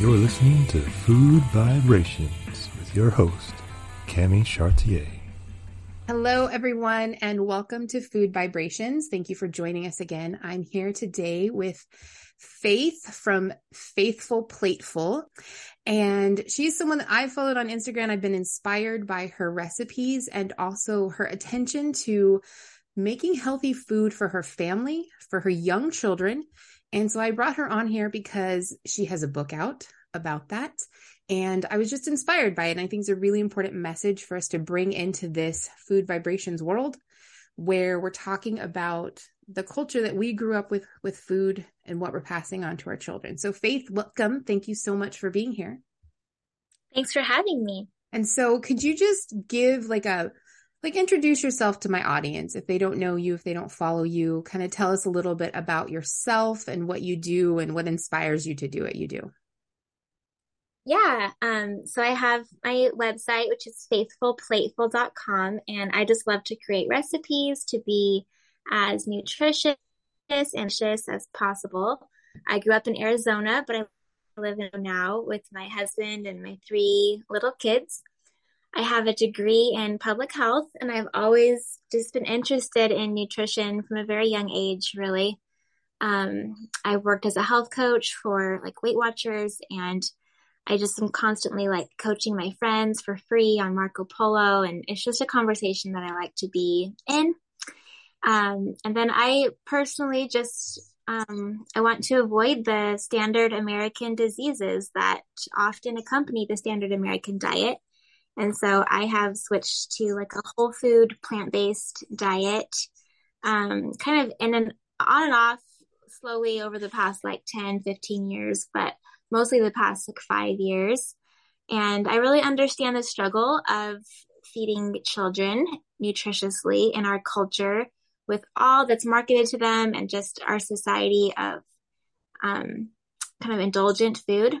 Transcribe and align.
You're 0.00 0.16
listening 0.16 0.66
to 0.68 0.80
Food 0.80 1.42
Vibrations 1.52 2.70
with 2.78 2.96
your 2.96 3.10
host, 3.10 3.52
Cami 4.06 4.46
Chartier. 4.46 5.06
Hello, 6.06 6.46
everyone, 6.46 7.16
and 7.16 7.44
welcome 7.44 7.86
to 7.88 8.00
Food 8.00 8.32
Vibrations. 8.32 9.08
Thank 9.10 9.28
you 9.28 9.36
for 9.36 9.46
joining 9.46 9.86
us 9.86 10.00
again. 10.00 10.40
I'm 10.42 10.62
here 10.62 10.94
today 10.94 11.50
with 11.50 11.86
Faith 12.38 13.14
from 13.14 13.52
Faithful 13.74 14.44
Plateful. 14.44 15.30
And 15.84 16.44
she's 16.48 16.78
someone 16.78 16.96
that 16.96 17.08
I've 17.10 17.34
followed 17.34 17.58
on 17.58 17.68
Instagram. 17.68 18.08
I've 18.08 18.22
been 18.22 18.34
inspired 18.34 19.06
by 19.06 19.34
her 19.36 19.52
recipes 19.52 20.28
and 20.28 20.54
also 20.58 21.10
her 21.10 21.26
attention 21.26 21.92
to 22.04 22.40
making 22.96 23.34
healthy 23.34 23.74
food 23.74 24.14
for 24.14 24.28
her 24.28 24.42
family, 24.42 25.08
for 25.28 25.40
her 25.40 25.50
young 25.50 25.90
children. 25.90 26.44
And 26.92 27.10
so 27.10 27.20
I 27.20 27.30
brought 27.30 27.56
her 27.56 27.68
on 27.68 27.86
here 27.86 28.08
because 28.08 28.76
she 28.84 29.06
has 29.06 29.22
a 29.22 29.28
book 29.28 29.52
out 29.52 29.86
about 30.12 30.48
that. 30.48 30.72
And 31.28 31.64
I 31.70 31.78
was 31.78 31.90
just 31.90 32.08
inspired 32.08 32.56
by 32.56 32.66
it. 32.66 32.70
And 32.72 32.80
I 32.80 32.88
think 32.88 33.00
it's 33.00 33.08
a 33.08 33.14
really 33.14 33.38
important 33.38 33.74
message 33.74 34.24
for 34.24 34.36
us 34.36 34.48
to 34.48 34.58
bring 34.58 34.92
into 34.92 35.28
this 35.28 35.70
food 35.86 36.06
vibrations 36.06 36.62
world 36.62 36.96
where 37.54 38.00
we're 38.00 38.10
talking 38.10 38.58
about 38.58 39.22
the 39.52 39.62
culture 39.62 40.02
that 40.02 40.16
we 40.16 40.32
grew 40.32 40.56
up 40.56 40.70
with 40.70 40.86
with 41.02 41.16
food 41.16 41.64
and 41.84 42.00
what 42.00 42.12
we're 42.12 42.20
passing 42.20 42.64
on 42.64 42.76
to 42.78 42.90
our 42.90 42.96
children. 42.96 43.36
So 43.36 43.52
Faith, 43.52 43.90
welcome. 43.90 44.44
Thank 44.44 44.68
you 44.68 44.74
so 44.74 44.96
much 44.96 45.18
for 45.18 45.30
being 45.30 45.52
here. 45.52 45.80
Thanks 46.94 47.12
for 47.12 47.22
having 47.22 47.64
me. 47.64 47.88
And 48.12 48.26
so 48.26 48.60
could 48.60 48.82
you 48.82 48.96
just 48.96 49.34
give 49.46 49.86
like 49.86 50.06
a 50.06 50.32
like 50.82 50.96
introduce 50.96 51.42
yourself 51.42 51.80
to 51.80 51.90
my 51.90 52.02
audience 52.02 52.54
if 52.54 52.66
they 52.66 52.78
don't 52.78 52.98
know 52.98 53.16
you, 53.16 53.34
if 53.34 53.44
they 53.44 53.52
don't 53.52 53.70
follow 53.70 54.02
you, 54.02 54.42
kind 54.42 54.64
of 54.64 54.70
tell 54.70 54.92
us 54.92 55.04
a 55.04 55.10
little 55.10 55.34
bit 55.34 55.50
about 55.54 55.90
yourself 55.90 56.68
and 56.68 56.88
what 56.88 57.02
you 57.02 57.16
do 57.16 57.58
and 57.58 57.74
what 57.74 57.86
inspires 57.86 58.46
you 58.46 58.54
to 58.56 58.68
do 58.68 58.82
what 58.84 58.96
you 58.96 59.06
do. 59.06 59.30
Yeah, 60.86 61.32
um, 61.42 61.86
so 61.86 62.02
I 62.02 62.14
have 62.14 62.46
my 62.64 62.90
website, 62.94 63.48
which 63.48 63.66
is 63.66 63.86
faithfulplateful.com, 63.92 65.60
and 65.68 65.90
I 65.92 66.04
just 66.06 66.26
love 66.26 66.42
to 66.44 66.56
create 66.56 66.88
recipes 66.88 67.64
to 67.66 67.80
be 67.84 68.26
as 68.72 69.06
nutritious 69.06 69.76
and 70.30 70.48
delicious 70.70 71.08
as 71.08 71.26
possible. 71.34 72.08
I 72.48 72.60
grew 72.60 72.72
up 72.72 72.86
in 72.86 73.00
Arizona, 73.00 73.62
but 73.66 73.76
I 73.76 73.84
live 74.36 74.58
now 74.78 75.20
with 75.20 75.42
my 75.52 75.66
husband 75.68 76.26
and 76.26 76.42
my 76.42 76.58
three 76.66 77.22
little 77.28 77.52
kids. 77.52 78.02
I 78.74 78.82
have 78.82 79.06
a 79.06 79.14
degree 79.14 79.74
in 79.76 79.98
public 79.98 80.32
health, 80.32 80.68
and 80.80 80.90
I've 80.90 81.08
always 81.12 81.78
just 81.90 82.14
been 82.14 82.24
interested 82.24 82.92
in 82.92 83.14
nutrition 83.14 83.82
from 83.82 83.98
a 83.98 84.04
very 84.04 84.28
young 84.28 84.50
age, 84.50 84.92
really. 84.96 85.38
Um, 86.00 86.68
I 86.84 86.96
worked 86.96 87.26
as 87.26 87.36
a 87.36 87.42
health 87.42 87.70
coach 87.70 88.14
for 88.14 88.60
like 88.64 88.82
Weight 88.82 88.96
Watchers, 88.96 89.58
and 89.70 90.02
I 90.66 90.76
just 90.76 91.00
am 91.02 91.08
constantly 91.08 91.68
like 91.68 91.88
coaching 91.98 92.36
my 92.36 92.54
friends 92.58 93.02
for 93.02 93.16
free 93.28 93.58
on 93.60 93.74
Marco 93.74 94.04
Polo, 94.04 94.62
and 94.62 94.84
it's 94.86 95.02
just 95.02 95.20
a 95.20 95.26
conversation 95.26 95.92
that 95.92 96.04
I 96.04 96.14
like 96.14 96.34
to 96.36 96.48
be 96.48 96.92
in. 97.08 97.34
Um, 98.22 98.74
and 98.84 98.96
then 98.96 99.10
I 99.10 99.48
personally 99.66 100.28
just 100.28 100.80
um, 101.08 101.64
I 101.74 101.80
want 101.80 102.04
to 102.04 102.20
avoid 102.20 102.64
the 102.64 102.96
standard 102.98 103.52
American 103.52 104.14
diseases 104.14 104.90
that 104.94 105.22
often 105.56 105.96
accompany 105.96 106.46
the 106.48 106.56
standard 106.56 106.92
American 106.92 107.38
diet. 107.38 107.78
And 108.40 108.56
so 108.56 108.82
I 108.88 109.04
have 109.04 109.36
switched 109.36 109.92
to 109.98 110.14
like 110.14 110.32
a 110.34 110.40
whole 110.56 110.72
food, 110.72 111.18
plant 111.22 111.52
based 111.52 112.04
diet, 112.16 112.74
um, 113.44 113.92
kind 113.98 114.26
of 114.26 114.32
in 114.40 114.54
an 114.54 114.72
on 114.98 115.24
and 115.24 115.34
off 115.34 115.60
slowly 116.20 116.62
over 116.62 116.78
the 116.78 116.88
past 116.88 117.22
like 117.22 117.42
10, 117.46 117.82
15 117.82 118.30
years, 118.30 118.66
but 118.72 118.94
mostly 119.30 119.60
the 119.60 119.70
past 119.70 120.08
like 120.08 120.20
five 120.26 120.58
years. 120.58 121.14
And 121.68 122.08
I 122.08 122.16
really 122.16 122.40
understand 122.40 122.96
the 122.96 123.02
struggle 123.02 123.60
of 123.68 123.96
feeding 124.54 124.96
children 125.04 125.66
nutritiously 126.02 126.96
in 126.96 127.04
our 127.04 127.20
culture 127.20 127.88
with 128.26 128.42
all 128.56 128.86
that's 128.86 129.04
marketed 129.04 129.48
to 129.48 129.58
them 129.58 129.92
and 129.94 130.08
just 130.08 130.40
our 130.48 130.58
society 130.58 131.34
of 131.36 131.60
um, 132.42 132.88
kind 133.42 133.52
of 133.52 133.60
indulgent 133.60 134.22
food. 134.26 134.56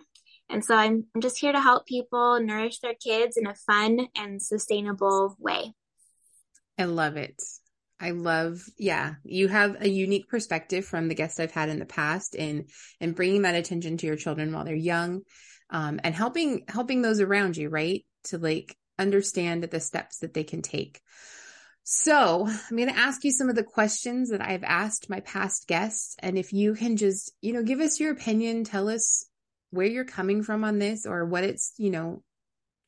And 0.50 0.64
so 0.64 0.74
I'm, 0.74 1.06
I'm 1.14 1.20
just 1.20 1.38
here 1.38 1.52
to 1.52 1.60
help 1.60 1.86
people 1.86 2.40
nourish 2.40 2.80
their 2.80 2.94
kids 2.94 3.36
in 3.36 3.46
a 3.46 3.54
fun 3.54 4.08
and 4.16 4.42
sustainable 4.42 5.36
way. 5.38 5.72
I 6.76 6.84
love 6.84 7.16
it. 7.16 7.40
I 8.00 8.10
love, 8.12 8.64
yeah, 8.78 9.14
you 9.22 9.48
have 9.48 9.76
a 9.80 9.88
unique 9.88 10.28
perspective 10.28 10.86
from 10.86 11.08
the 11.08 11.14
guests 11.14 11.38
I've 11.38 11.52
had 11.52 11.68
in 11.68 11.78
the 11.78 11.86
past 11.86 12.34
in, 12.34 12.66
in 12.98 13.12
bringing 13.12 13.42
that 13.42 13.54
attention 13.54 13.98
to 13.98 14.06
your 14.06 14.16
children 14.16 14.52
while 14.52 14.64
they're 14.64 14.74
young, 14.74 15.20
um, 15.68 16.00
and 16.02 16.14
helping, 16.14 16.64
helping 16.66 17.02
those 17.02 17.20
around 17.20 17.56
you, 17.56 17.68
right? 17.68 18.04
To 18.24 18.38
like 18.38 18.74
understand 18.98 19.64
the 19.64 19.80
steps 19.80 20.18
that 20.18 20.34
they 20.34 20.44
can 20.44 20.62
take. 20.62 21.00
So 21.84 22.46
I'm 22.46 22.76
going 22.76 22.88
to 22.88 22.98
ask 22.98 23.24
you 23.24 23.32
some 23.32 23.48
of 23.48 23.56
the 23.56 23.64
questions 23.64 24.30
that 24.30 24.40
I've 24.40 24.64
asked 24.64 25.10
my 25.10 25.20
past 25.20 25.66
guests. 25.66 26.16
And 26.20 26.38
if 26.38 26.52
you 26.52 26.74
can 26.74 26.96
just, 26.96 27.32
you 27.40 27.52
know, 27.52 27.62
give 27.62 27.80
us 27.80 28.00
your 28.00 28.12
opinion, 28.12 28.64
tell 28.64 28.88
us 28.88 29.26
where 29.70 29.86
you're 29.86 30.04
coming 30.04 30.42
from 30.42 30.64
on 30.64 30.78
this 30.78 31.06
or 31.06 31.24
what 31.24 31.44
it's, 31.44 31.72
you 31.78 31.90
know, 31.90 32.22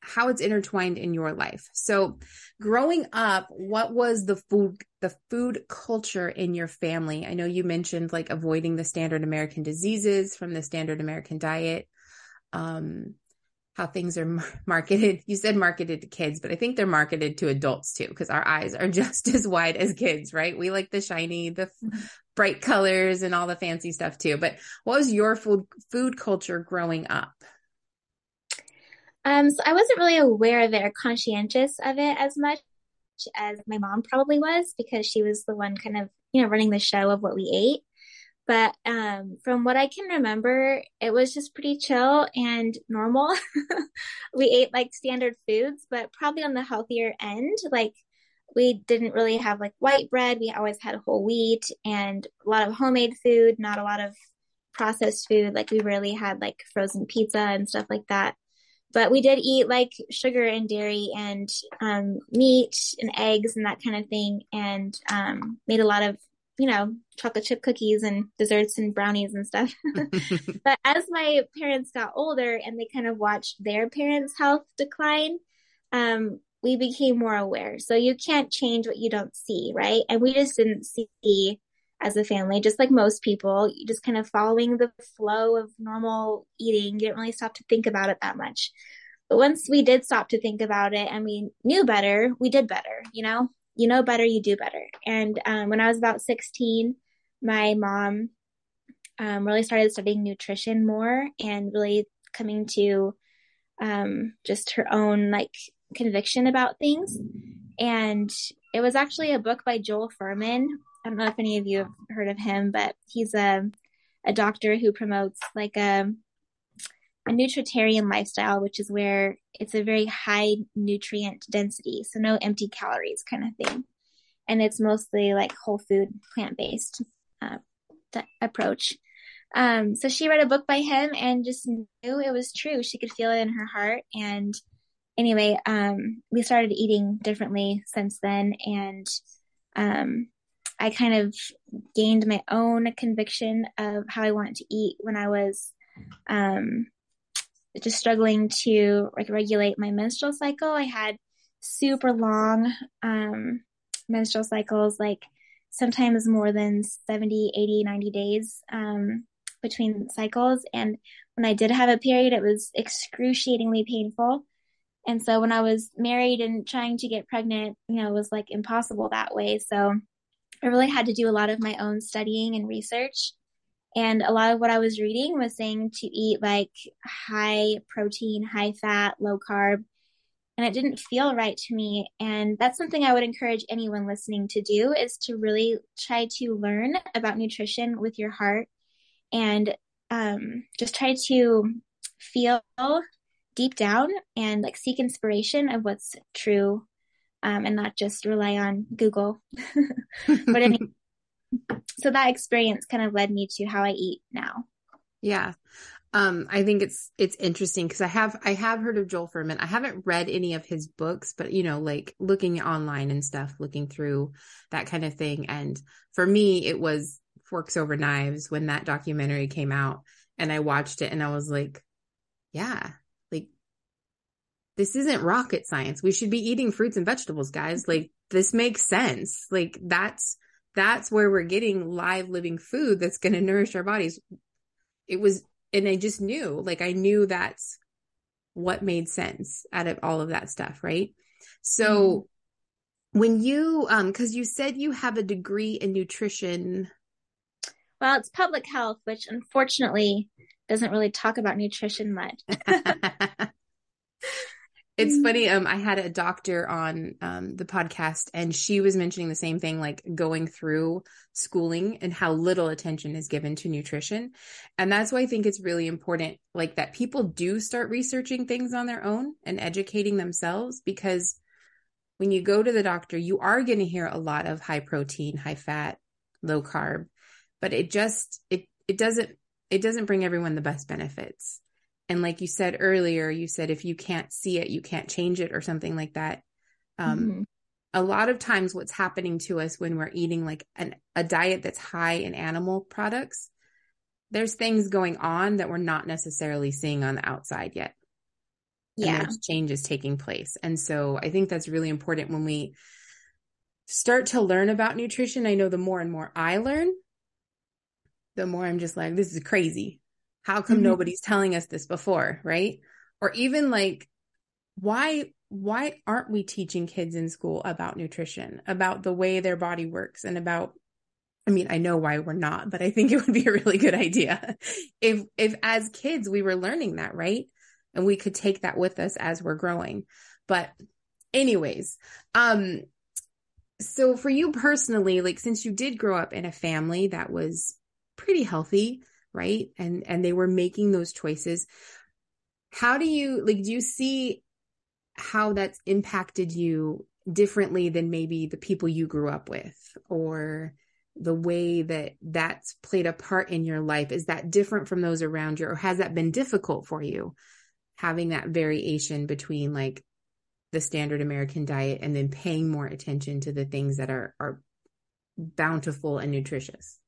how 0.01 0.27
it's 0.27 0.41
intertwined 0.41 0.97
in 0.97 1.13
your 1.13 1.31
life. 1.31 1.69
So, 1.71 2.19
growing 2.61 3.05
up, 3.13 3.47
what 3.49 3.93
was 3.93 4.25
the 4.25 4.35
food 4.49 4.81
the 5.01 5.15
food 5.29 5.63
culture 5.69 6.27
in 6.27 6.53
your 6.53 6.67
family? 6.67 7.25
I 7.25 7.33
know 7.33 7.45
you 7.45 7.63
mentioned 7.63 8.11
like 8.11 8.29
avoiding 8.29 8.75
the 8.75 8.83
standard 8.83 9.23
American 9.23 9.63
diseases 9.63 10.35
from 10.35 10.53
the 10.53 10.61
standard 10.61 10.99
American 10.99 11.37
diet. 11.37 11.87
Um 12.51 13.15
how 13.73 13.87
things 13.87 14.17
are 14.17 14.39
marketed. 14.65 15.23
You 15.25 15.35
said 15.35 15.55
marketed 15.55 16.01
to 16.01 16.07
kids, 16.07 16.39
but 16.39 16.51
I 16.51 16.55
think 16.55 16.75
they're 16.75 16.85
marketed 16.87 17.37
to 17.39 17.47
adults 17.47 17.93
too 17.93 18.07
because 18.07 18.29
our 18.29 18.47
eyes 18.47 18.73
are 18.73 18.87
just 18.89 19.27
as 19.27 19.47
wide 19.47 19.77
as 19.77 19.93
kids, 19.93 20.33
right? 20.33 20.57
We 20.57 20.71
like 20.71 20.91
the 20.91 21.01
shiny, 21.01 21.49
the 21.49 21.69
bright 22.35 22.61
colors 22.61 23.21
and 23.21 23.35
all 23.35 23.47
the 23.47 23.55
fancy 23.55 23.91
stuff 23.91 24.17
too. 24.17 24.37
But 24.37 24.57
what 24.83 24.97
was 24.97 25.11
your 25.11 25.35
food 25.35 25.65
food 25.91 26.17
culture 26.17 26.59
growing 26.59 27.07
up? 27.09 27.33
Um, 29.25 29.49
so 29.49 29.63
I 29.65 29.73
wasn't 29.73 29.99
really 29.99 30.17
aware 30.17 30.61
of 30.61 30.73
it 30.73 30.83
or 30.83 30.91
conscientious 30.91 31.77
of 31.83 31.97
it 31.97 32.17
as 32.19 32.37
much 32.37 32.59
as 33.35 33.59
my 33.67 33.77
mom 33.77 34.01
probably 34.01 34.37
was 34.37 34.73
because 34.77 35.05
she 35.05 35.23
was 35.23 35.45
the 35.45 35.55
one 35.55 35.77
kind 35.77 35.97
of, 35.97 36.09
you 36.33 36.41
know, 36.41 36.49
running 36.49 36.69
the 36.69 36.79
show 36.79 37.09
of 37.09 37.21
what 37.21 37.35
we 37.35 37.49
ate. 37.53 37.83
But 38.45 38.75
um, 38.85 39.37
from 39.43 39.63
what 39.63 39.77
I 39.77 39.87
can 39.87 40.05
remember, 40.05 40.83
it 40.99 41.13
was 41.13 41.33
just 41.33 41.53
pretty 41.53 41.77
chill 41.77 42.27
and 42.35 42.77
normal. 42.89 43.33
we 44.33 44.45
ate 44.49 44.73
like 44.73 44.93
standard 44.93 45.35
foods, 45.47 45.87
but 45.89 46.11
probably 46.11 46.43
on 46.43 46.53
the 46.53 46.63
healthier 46.63 47.13
end. 47.21 47.57
Like 47.71 47.93
we 48.55 48.81
didn't 48.85 49.13
really 49.13 49.37
have 49.37 49.61
like 49.61 49.73
white 49.79 50.09
bread. 50.09 50.39
We 50.39 50.53
always 50.55 50.77
had 50.81 50.95
whole 50.95 51.23
wheat 51.23 51.71
and 51.85 52.27
a 52.45 52.49
lot 52.49 52.67
of 52.67 52.73
homemade 52.73 53.13
food, 53.23 53.59
not 53.59 53.79
a 53.79 53.83
lot 53.83 54.01
of 54.01 54.15
processed 54.73 55.27
food. 55.29 55.53
Like 55.53 55.71
we 55.71 55.79
rarely 55.79 56.13
had 56.13 56.41
like 56.41 56.63
frozen 56.73 57.05
pizza 57.05 57.39
and 57.39 57.69
stuff 57.69 57.85
like 57.89 58.07
that 58.09 58.35
but 58.93 59.09
we 59.11 59.21
did 59.21 59.39
eat 59.41 59.67
like 59.67 59.91
sugar 60.11 60.45
and 60.45 60.69
dairy 60.69 61.09
and 61.17 61.49
um, 61.81 62.19
meat 62.31 62.75
and 62.99 63.11
eggs 63.17 63.57
and 63.57 63.65
that 63.65 63.81
kind 63.83 63.95
of 63.95 64.07
thing 64.07 64.43
and 64.53 64.97
um, 65.11 65.57
made 65.67 65.79
a 65.79 65.87
lot 65.87 66.03
of 66.03 66.17
you 66.57 66.67
know 66.67 66.93
chocolate 67.17 67.43
chip 67.43 67.61
cookies 67.61 68.03
and 68.03 68.25
desserts 68.37 68.77
and 68.77 68.93
brownies 68.93 69.33
and 69.33 69.47
stuff 69.47 69.73
but 70.63 70.77
as 70.85 71.05
my 71.09 71.41
parents 71.57 71.91
got 71.91 72.13
older 72.15 72.59
and 72.63 72.79
they 72.79 72.87
kind 72.93 73.07
of 73.07 73.17
watched 73.17 73.55
their 73.59 73.89
parents 73.89 74.33
health 74.37 74.63
decline 74.77 75.37
um, 75.91 76.39
we 76.61 76.75
became 76.75 77.17
more 77.17 77.35
aware 77.35 77.79
so 77.79 77.95
you 77.95 78.15
can't 78.15 78.51
change 78.51 78.87
what 78.87 78.97
you 78.97 79.09
don't 79.09 79.35
see 79.35 79.71
right 79.75 80.01
and 80.09 80.21
we 80.21 80.33
just 80.33 80.55
didn't 80.55 80.85
see 80.85 81.59
as 82.03 82.17
a 82.17 82.23
family, 82.23 82.59
just 82.59 82.77
like 82.77 82.91
most 82.91 83.23
people, 83.23 83.71
just 83.87 84.03
kind 84.03 84.17
of 84.17 84.29
following 84.29 84.77
the 84.77 84.91
flow 85.15 85.55
of 85.55 85.71
normal 85.79 86.45
eating. 86.59 86.95
You 86.95 86.99
didn't 86.99 87.17
really 87.17 87.31
stop 87.31 87.55
to 87.55 87.63
think 87.69 87.87
about 87.87 88.09
it 88.09 88.17
that 88.21 88.37
much. 88.37 88.71
But 89.29 89.37
once 89.37 89.67
we 89.69 89.81
did 89.81 90.03
stop 90.03 90.29
to 90.29 90.41
think 90.41 90.61
about 90.61 90.93
it 90.93 91.07
and 91.09 91.23
we 91.23 91.49
knew 91.63 91.85
better, 91.85 92.33
we 92.39 92.49
did 92.49 92.67
better, 92.67 93.03
you 93.13 93.23
know? 93.23 93.49
You 93.75 93.87
know 93.87 94.03
better, 94.03 94.25
you 94.25 94.41
do 94.41 94.55
better. 94.55 94.85
And 95.05 95.39
um, 95.45 95.69
when 95.69 95.81
I 95.81 95.87
was 95.87 95.97
about 95.97 96.21
16, 96.21 96.95
my 97.41 97.73
mom 97.73 98.29
um, 99.19 99.45
really 99.45 99.63
started 99.63 99.91
studying 99.91 100.23
nutrition 100.23 100.85
more 100.85 101.27
and 101.39 101.71
really 101.73 102.07
coming 102.33 102.65
to 102.67 103.15
um, 103.81 104.33
just 104.45 104.71
her 104.71 104.91
own 104.91 105.31
like 105.31 105.53
conviction 105.95 106.47
about 106.47 106.79
things. 106.79 107.17
And 107.79 108.31
it 108.73 108.81
was 108.81 108.95
actually 108.95 109.33
a 109.33 109.39
book 109.39 109.63
by 109.65 109.77
Joel 109.77 110.11
Fuhrman 110.19 110.67
I 111.05 111.09
don't 111.09 111.17
know 111.17 111.25
if 111.25 111.37
any 111.37 111.57
of 111.57 111.67
you 111.67 111.79
have 111.79 111.91
heard 112.09 112.29
of 112.29 112.39
him, 112.39 112.71
but 112.71 112.95
he's 113.07 113.33
a 113.33 113.69
a 114.25 114.31
doctor 114.31 114.77
who 114.77 114.93
promotes 114.93 115.39
like 115.53 115.75
a 115.75 116.09
a 117.27 117.31
nutritarian 117.31 118.11
lifestyle, 118.11 118.61
which 118.61 118.79
is 118.79 118.91
where 118.91 119.37
it's 119.53 119.75
a 119.75 119.83
very 119.83 120.05
high 120.05 120.55
nutrient 120.75 121.45
density, 121.49 122.03
so 122.03 122.19
no 122.19 122.37
empty 122.41 122.67
calories 122.67 123.23
kind 123.29 123.43
of 123.43 123.55
thing, 123.55 123.85
and 124.47 124.61
it's 124.61 124.79
mostly 124.79 125.33
like 125.33 125.53
whole 125.55 125.79
food, 125.79 126.09
plant 126.33 126.57
based 126.57 127.01
uh, 127.41 127.57
approach. 128.41 128.95
Um, 129.55 129.95
so 129.95 130.09
she 130.09 130.29
read 130.29 130.39
a 130.39 130.47
book 130.47 130.65
by 130.67 130.79
him 130.79 131.11
and 131.15 131.45
just 131.45 131.67
knew 131.67 131.85
it 132.03 132.33
was 132.33 132.51
true. 132.51 132.81
She 132.81 132.97
could 132.97 133.11
feel 133.13 133.31
it 133.31 133.39
in 133.39 133.49
her 133.49 133.65
heart. 133.65 134.01
And 134.13 134.53
anyway, 135.15 135.59
um, 135.67 136.23
we 136.31 136.41
started 136.41 136.71
eating 136.71 137.19
differently 137.21 137.83
since 137.85 138.19
then. 138.19 138.55
And, 138.65 139.07
um, 139.75 140.29
I 140.79 140.89
kind 140.89 141.13
of 141.13 141.35
gained 141.95 142.25
my 142.25 142.41
own 142.49 142.91
conviction 142.93 143.67
of 143.77 144.05
how 144.09 144.23
I 144.23 144.31
wanted 144.31 144.55
to 144.55 144.65
eat 144.71 144.97
when 144.99 145.15
I 145.15 145.27
was, 145.27 145.71
um, 146.27 146.87
just 147.81 147.97
struggling 147.97 148.49
to 148.63 149.09
like 149.17 149.29
regulate 149.29 149.79
my 149.79 149.91
menstrual 149.91 150.33
cycle. 150.33 150.69
I 150.69 150.83
had 150.83 151.17
super 151.59 152.11
long, 152.11 152.71
um, 153.01 153.61
menstrual 154.07 154.43
cycles, 154.43 154.99
like 154.99 155.23
sometimes 155.71 156.27
more 156.27 156.51
than 156.51 156.83
70, 156.83 157.51
80, 157.55 157.83
90 157.83 158.11
days. 158.11 158.61
Um, 158.71 159.25
between 159.63 160.09
cycles. 160.09 160.63
And 160.71 160.97
when 161.35 161.45
I 161.45 161.55
did 161.55 161.71
have 161.71 161.89
a 161.89 161.97
period, 161.97 162.33
it 162.33 162.43
was 162.43 162.69
excruciatingly 162.77 163.85
painful. 163.89 164.45
And 165.07 165.23
so 165.23 165.39
when 165.39 165.51
I 165.51 165.61
was 165.61 165.89
married 165.97 166.39
and 166.39 166.67
trying 166.67 166.97
to 166.99 167.07
get 167.07 167.27
pregnant, 167.27 167.77
you 167.87 167.95
know, 167.95 168.09
it 168.09 168.13
was 168.13 168.31
like 168.31 168.45
impossible 168.49 169.09
that 169.09 169.33
way. 169.33 169.57
So 169.57 169.99
I 170.61 170.67
really 170.67 170.89
had 170.89 171.07
to 171.07 171.13
do 171.13 171.27
a 171.27 171.31
lot 171.31 171.49
of 171.49 171.59
my 171.59 171.75
own 171.79 171.99
studying 171.99 172.55
and 172.55 172.67
research. 172.67 173.33
And 173.95 174.21
a 174.21 174.31
lot 174.31 174.53
of 174.53 174.59
what 174.59 174.69
I 174.69 174.79
was 174.79 174.99
reading 174.99 175.37
was 175.37 175.55
saying 175.55 175.91
to 175.95 176.07
eat 176.07 176.41
like 176.41 176.71
high 177.05 177.77
protein, 177.89 178.43
high 178.43 178.73
fat, 178.73 179.15
low 179.19 179.37
carb. 179.37 179.83
And 180.57 180.67
it 180.67 180.73
didn't 180.73 180.99
feel 180.99 181.35
right 181.35 181.57
to 181.57 181.75
me. 181.75 182.09
And 182.19 182.57
that's 182.59 182.77
something 182.77 183.03
I 183.03 183.13
would 183.13 183.23
encourage 183.23 183.65
anyone 183.69 184.05
listening 184.05 184.47
to 184.49 184.61
do 184.61 184.93
is 184.93 185.17
to 185.23 185.35
really 185.35 185.77
try 185.97 186.27
to 186.37 186.55
learn 186.55 186.93
about 187.15 187.37
nutrition 187.37 187.99
with 187.99 188.19
your 188.19 188.29
heart 188.29 188.67
and 189.31 189.75
um, 190.11 190.65
just 190.77 190.95
try 190.95 191.15
to 191.27 191.73
feel 192.19 192.61
deep 193.55 193.75
down 193.75 194.09
and 194.35 194.61
like 194.61 194.77
seek 194.77 194.99
inspiration 194.99 195.69
of 195.69 195.83
what's 195.83 196.15
true 196.33 196.85
um, 197.41 197.65
and 197.65 197.75
not 197.75 197.95
just 197.95 198.25
rely 198.25 198.57
on 198.57 198.85
Google. 198.95 199.39
but 200.27 200.61
anyway, 200.61 200.87
so 201.99 202.11
that 202.11 202.29
experience 202.29 202.85
kind 202.85 203.03
of 203.03 203.13
led 203.13 203.31
me 203.31 203.47
to 203.55 203.65
how 203.65 203.83
I 203.83 203.91
eat 203.91 204.21
now. 204.31 204.65
Yeah. 205.21 205.53
Um, 206.15 206.47
I 206.51 206.63
think 206.63 206.83
it's 206.83 207.11
it's 207.17 207.35
interesting 207.37 207.87
because 207.87 208.01
I 208.01 208.07
have 208.07 208.39
I 208.45 208.53
have 208.53 208.81
heard 208.81 208.99
of 208.99 209.07
Joel 209.07 209.27
Fuhrman. 209.33 209.57
I 209.59 209.65
haven't 209.65 210.05
read 210.05 210.29
any 210.29 210.53
of 210.53 210.65
his 210.65 210.87
books, 210.87 211.33
but 211.35 211.51
you 211.51 211.63
know, 211.63 211.79
like 211.79 212.15
looking 212.19 212.61
online 212.61 213.09
and 213.09 213.25
stuff, 213.25 213.55
looking 213.59 213.87
through 213.87 214.33
that 214.69 214.85
kind 214.85 215.05
of 215.05 215.15
thing. 215.15 215.47
And 215.47 215.79
for 216.13 216.25
me, 216.25 216.67
it 216.67 216.79
was 216.79 217.19
Forks 217.45 217.77
Over 217.77 217.97
Knives 217.97 218.51
when 218.51 218.67
that 218.67 218.85
documentary 218.85 219.47
came 219.47 219.71
out 219.71 220.01
and 220.37 220.51
I 220.51 220.59
watched 220.59 221.01
it 221.01 221.11
and 221.11 221.23
I 221.23 221.33
was 221.33 221.49
like, 221.49 221.83
yeah, 222.51 222.91
like 223.31 223.47
this 224.77 224.95
isn't 224.95 225.23
rocket 225.23 225.65
science. 225.65 226.03
We 226.03 226.11
should 226.11 226.29
be 226.29 226.49
eating 226.49 226.71
fruits 226.71 226.97
and 226.97 227.07
vegetables, 227.07 227.49
guys. 227.49 227.87
Like 227.87 228.11
this 228.29 228.53
makes 228.53 228.87
sense. 228.87 229.47
Like 229.49 229.79
that's 229.81 230.37
that's 230.75 231.11
where 231.11 231.29
we're 231.29 231.43
getting 231.43 231.91
live 231.91 232.29
living 232.29 232.57
food 232.57 232.99
that's 232.99 233.17
going 233.17 233.33
to 233.33 233.41
nourish 233.41 233.75
our 233.75 233.83
bodies. 233.83 234.19
It 235.07 235.19
was 235.19 235.43
and 235.71 235.87
I 235.87 235.95
just 235.95 236.21
knew, 236.21 236.61
like 236.63 236.81
I 236.81 236.91
knew 236.91 237.25
that's 237.25 237.79
what 238.53 238.83
made 238.83 239.09
sense 239.09 239.65
out 239.73 239.87
of 239.87 239.99
all 240.03 240.21
of 240.21 240.29
that 240.29 240.49
stuff, 240.49 240.83
right? 240.83 241.13
So 241.61 242.27
mm-hmm. 243.13 243.19
when 243.19 243.41
you 243.41 243.87
um 243.89 244.13
cuz 244.13 244.35
you 244.35 244.45
said 244.45 244.77
you 244.77 244.91
have 244.91 245.17
a 245.17 245.23
degree 245.23 245.73
in 245.73 245.93
nutrition 245.93 246.89
well, 248.03 248.19
it's 248.19 248.27
public 248.27 248.65
health, 248.67 248.97
which 249.05 249.27
unfortunately 249.29 250.27
doesn't 250.67 250.91
really 250.91 251.09
talk 251.09 251.37
about 251.37 251.55
nutrition 251.55 252.13
much. 252.13 252.41
it's 254.97 255.21
funny. 255.21 255.49
Um, 255.49 255.65
I 255.65 255.77
had 255.77 255.97
a 255.97 256.09
doctor 256.09 256.69
on 256.69 257.15
um, 257.21 257.55
the 257.55 257.65
podcast, 257.65 258.29
and 258.33 258.55
she 258.55 258.79
was 258.79 258.95
mentioning 258.95 259.27
the 259.29 259.35
same 259.35 259.59
thing, 259.59 259.79
like 259.79 260.03
going 260.13 260.47
through 260.47 261.03
schooling 261.33 261.97
and 262.01 262.13
how 262.13 262.33
little 262.33 262.67
attention 262.67 263.15
is 263.15 263.27
given 263.27 263.55
to 263.57 263.69
nutrition, 263.69 264.31
and 264.77 264.91
that's 264.91 265.11
why 265.11 265.21
I 265.21 265.25
think 265.25 265.45
it's 265.45 265.59
really 265.59 265.87
important, 265.87 266.37
like 266.53 266.75
that 266.75 266.93
people 266.93 267.23
do 267.23 267.59
start 267.59 267.89
researching 267.89 268.45
things 268.45 268.73
on 268.73 268.85
their 268.85 269.03
own 269.03 269.33
and 269.43 269.59
educating 269.59 270.17
themselves, 270.17 270.81
because 270.85 271.39
when 272.17 272.31
you 272.31 272.41
go 272.41 272.61
to 272.61 272.71
the 272.71 272.83
doctor, 272.83 273.17
you 273.17 273.39
are 273.39 273.63
going 273.63 273.79
to 273.79 273.85
hear 273.85 274.05
a 274.05 274.19
lot 274.19 274.45
of 274.45 274.61
high 274.61 274.79
protein, 274.79 275.37
high 275.37 275.55
fat, 275.55 275.97
low 276.43 276.61
carb, 276.61 277.07
but 277.61 277.73
it 277.73 277.89
just 277.89 278.41
it 278.49 278.65
it 278.87 278.97
doesn't 278.97 279.31
it 279.69 279.81
doesn't 279.81 280.05
bring 280.05 280.23
everyone 280.23 280.53
the 280.53 280.61
best 280.61 280.87
benefits 280.87 281.59
and 282.09 282.21
like 282.21 282.41
you 282.41 282.47
said 282.47 282.77
earlier 282.79 283.29
you 283.29 283.47
said 283.47 283.69
if 283.69 283.85
you 283.85 283.95
can't 283.95 284.31
see 284.31 284.57
it 284.57 284.69
you 284.69 284.81
can't 284.81 285.09
change 285.09 285.39
it 285.39 285.53
or 285.53 285.61
something 285.61 285.95
like 285.95 286.13
that. 286.13 286.41
Um, 286.99 287.19
mm-hmm. 287.19 287.41
a 287.95 288.03
lot 288.03 288.29
of 288.29 288.37
times 288.37 288.75
what's 288.75 288.91
happening 288.91 289.39
to 289.39 289.59
us 289.59 289.79
when 289.79 289.97
we're 289.97 290.11
eating 290.13 290.45
like 290.45 290.63
an, 290.75 290.95
a 291.15 291.23
diet 291.23 291.63
that's 291.63 291.79
high 291.79 292.13
in 292.13 292.35
animal 292.35 292.81
products 292.81 293.49
there's 294.29 294.53
things 294.55 294.89
going 294.89 295.17
on 295.17 295.57
that 295.57 295.69
we're 295.69 295.77
not 295.77 296.07
necessarily 296.07 296.71
seeing 296.71 297.03
on 297.03 297.15
the 297.15 297.27
outside 297.27 297.71
yet. 297.75 297.93
Yeah. 298.95 299.19
there's 299.19 299.39
changes 299.39 299.81
taking 299.81 300.17
place. 300.17 300.55
And 300.61 300.79
so 300.79 301.17
i 301.21 301.29
think 301.29 301.49
that's 301.49 301.67
really 301.67 301.89
important 301.89 302.29
when 302.29 302.45
we 302.45 302.75
start 303.85 304.27
to 304.27 304.41
learn 304.41 304.69
about 304.69 304.95
nutrition. 304.95 305.45
I 305.45 305.55
know 305.55 305.69
the 305.69 305.77
more 305.77 305.99
and 305.99 306.11
more 306.11 306.31
i 306.35 306.57
learn 306.57 306.91
the 308.35 308.45
more 308.45 308.65
I'm 308.65 308.79
just 308.79 308.97
like, 308.97 309.15
this 309.15 309.33
is 309.33 309.43
crazy. 309.43 309.99
How 310.43 310.61
come 310.61 310.77
mm-hmm. 310.77 310.85
nobody's 310.85 311.21
telling 311.21 311.55
us 311.55 311.65
this 311.65 311.85
before? 311.85 312.39
Right. 312.43 312.79
Or 313.21 313.31
even 313.31 313.71
like, 313.71 314.07
why, 314.79 315.31
why 315.49 316.01
aren't 316.05 316.31
we 316.31 316.43
teaching 316.43 316.87
kids 316.87 317.15
in 317.15 317.29
school 317.29 317.61
about 317.63 317.97
nutrition, 317.97 318.61
about 318.67 319.03
the 319.03 319.13
way 319.13 319.39
their 319.39 319.55
body 319.55 319.85
works 319.85 320.23
and 320.23 320.37
about, 320.37 320.73
I 321.47 321.51
mean, 321.51 321.67
I 321.69 321.77
know 321.77 321.97
why 321.97 322.19
we're 322.19 322.33
not, 322.33 322.69
but 322.69 322.81
I 322.81 322.91
think 322.91 323.11
it 323.11 323.25
would 323.25 323.33
be 323.33 323.45
a 323.45 323.51
really 323.51 323.77
good 323.77 323.93
idea 323.93 324.57
if, 325.01 325.21
if 325.37 325.55
as 325.63 325.89
kids 325.89 326.29
we 326.29 326.41
were 326.41 326.55
learning 326.55 326.97
that, 326.97 327.15
right? 327.15 327.45
And 327.93 328.05
we 328.05 328.15
could 328.15 328.35
take 328.35 328.61
that 328.61 328.77
with 328.77 328.99
us 328.99 329.15
as 329.15 329.43
we're 329.43 329.55
growing. 329.55 330.03
But 330.47 330.71
anyways, 331.33 331.97
um, 332.33 332.81
so 333.81 334.15
for 334.17 334.29
you 334.29 334.51
personally, 334.51 335.21
like 335.21 335.39
since 335.39 335.65
you 335.65 335.71
did 335.71 335.97
grow 335.97 336.17
up 336.17 336.33
in 336.33 336.45
a 336.45 336.51
family 336.51 337.07
that 337.07 337.29
was 337.29 337.75
pretty 338.15 338.43
healthy, 338.43 339.01
right? 339.33 339.67
And 339.77 340.03
and 340.07 340.23
they 340.23 340.33
were 340.33 340.47
making 340.47 340.91
those 340.91 341.13
choices. 341.13 341.65
How 342.71 342.97
do 342.97 343.05
you 343.05 343.45
like 343.45 343.63
do 343.63 343.71
you 343.71 343.81
see 343.81 344.43
how 345.15 345.53
that's 345.53 345.79
impacted 345.85 346.51
you 346.51 347.05
differently 347.31 347.89
than 347.89 348.09
maybe 348.09 348.47
the 348.47 348.57
people 348.57 348.89
you 348.89 349.07
grew 349.07 349.29
up 349.29 349.49
with 349.49 349.77
or 350.09 350.73
the 351.15 351.33
way 351.33 351.83
that 351.83 352.13
that's 352.21 352.75
played 352.81 353.05
a 353.05 353.13
part 353.13 353.49
in 353.49 353.65
your 353.65 353.79
life 353.79 354.11
is 354.11 354.25
that 354.25 354.49
different 354.49 354.87
from 354.87 355.01
those 355.01 355.21
around 355.21 355.59
you 355.59 355.67
or 355.67 355.75
has 355.75 355.99
that 355.99 356.15
been 356.15 356.31
difficult 356.31 356.87
for 356.87 357.01
you 357.01 357.35
having 357.95 358.29
that 358.29 358.47
variation 358.47 359.27
between 359.27 359.73
like 359.73 360.03
the 360.71 360.81
standard 360.81 361.21
american 361.21 361.65
diet 361.65 361.99
and 362.01 362.15
then 362.15 362.29
paying 362.29 362.69
more 362.69 362.87
attention 362.87 363.39
to 363.39 363.51
the 363.51 363.65
things 363.65 363.97
that 363.97 364.09
are 364.09 364.33
are 364.39 364.59
bountiful 365.37 366.17
and 366.17 366.31
nutritious 366.31 366.99
it 366.99 367.02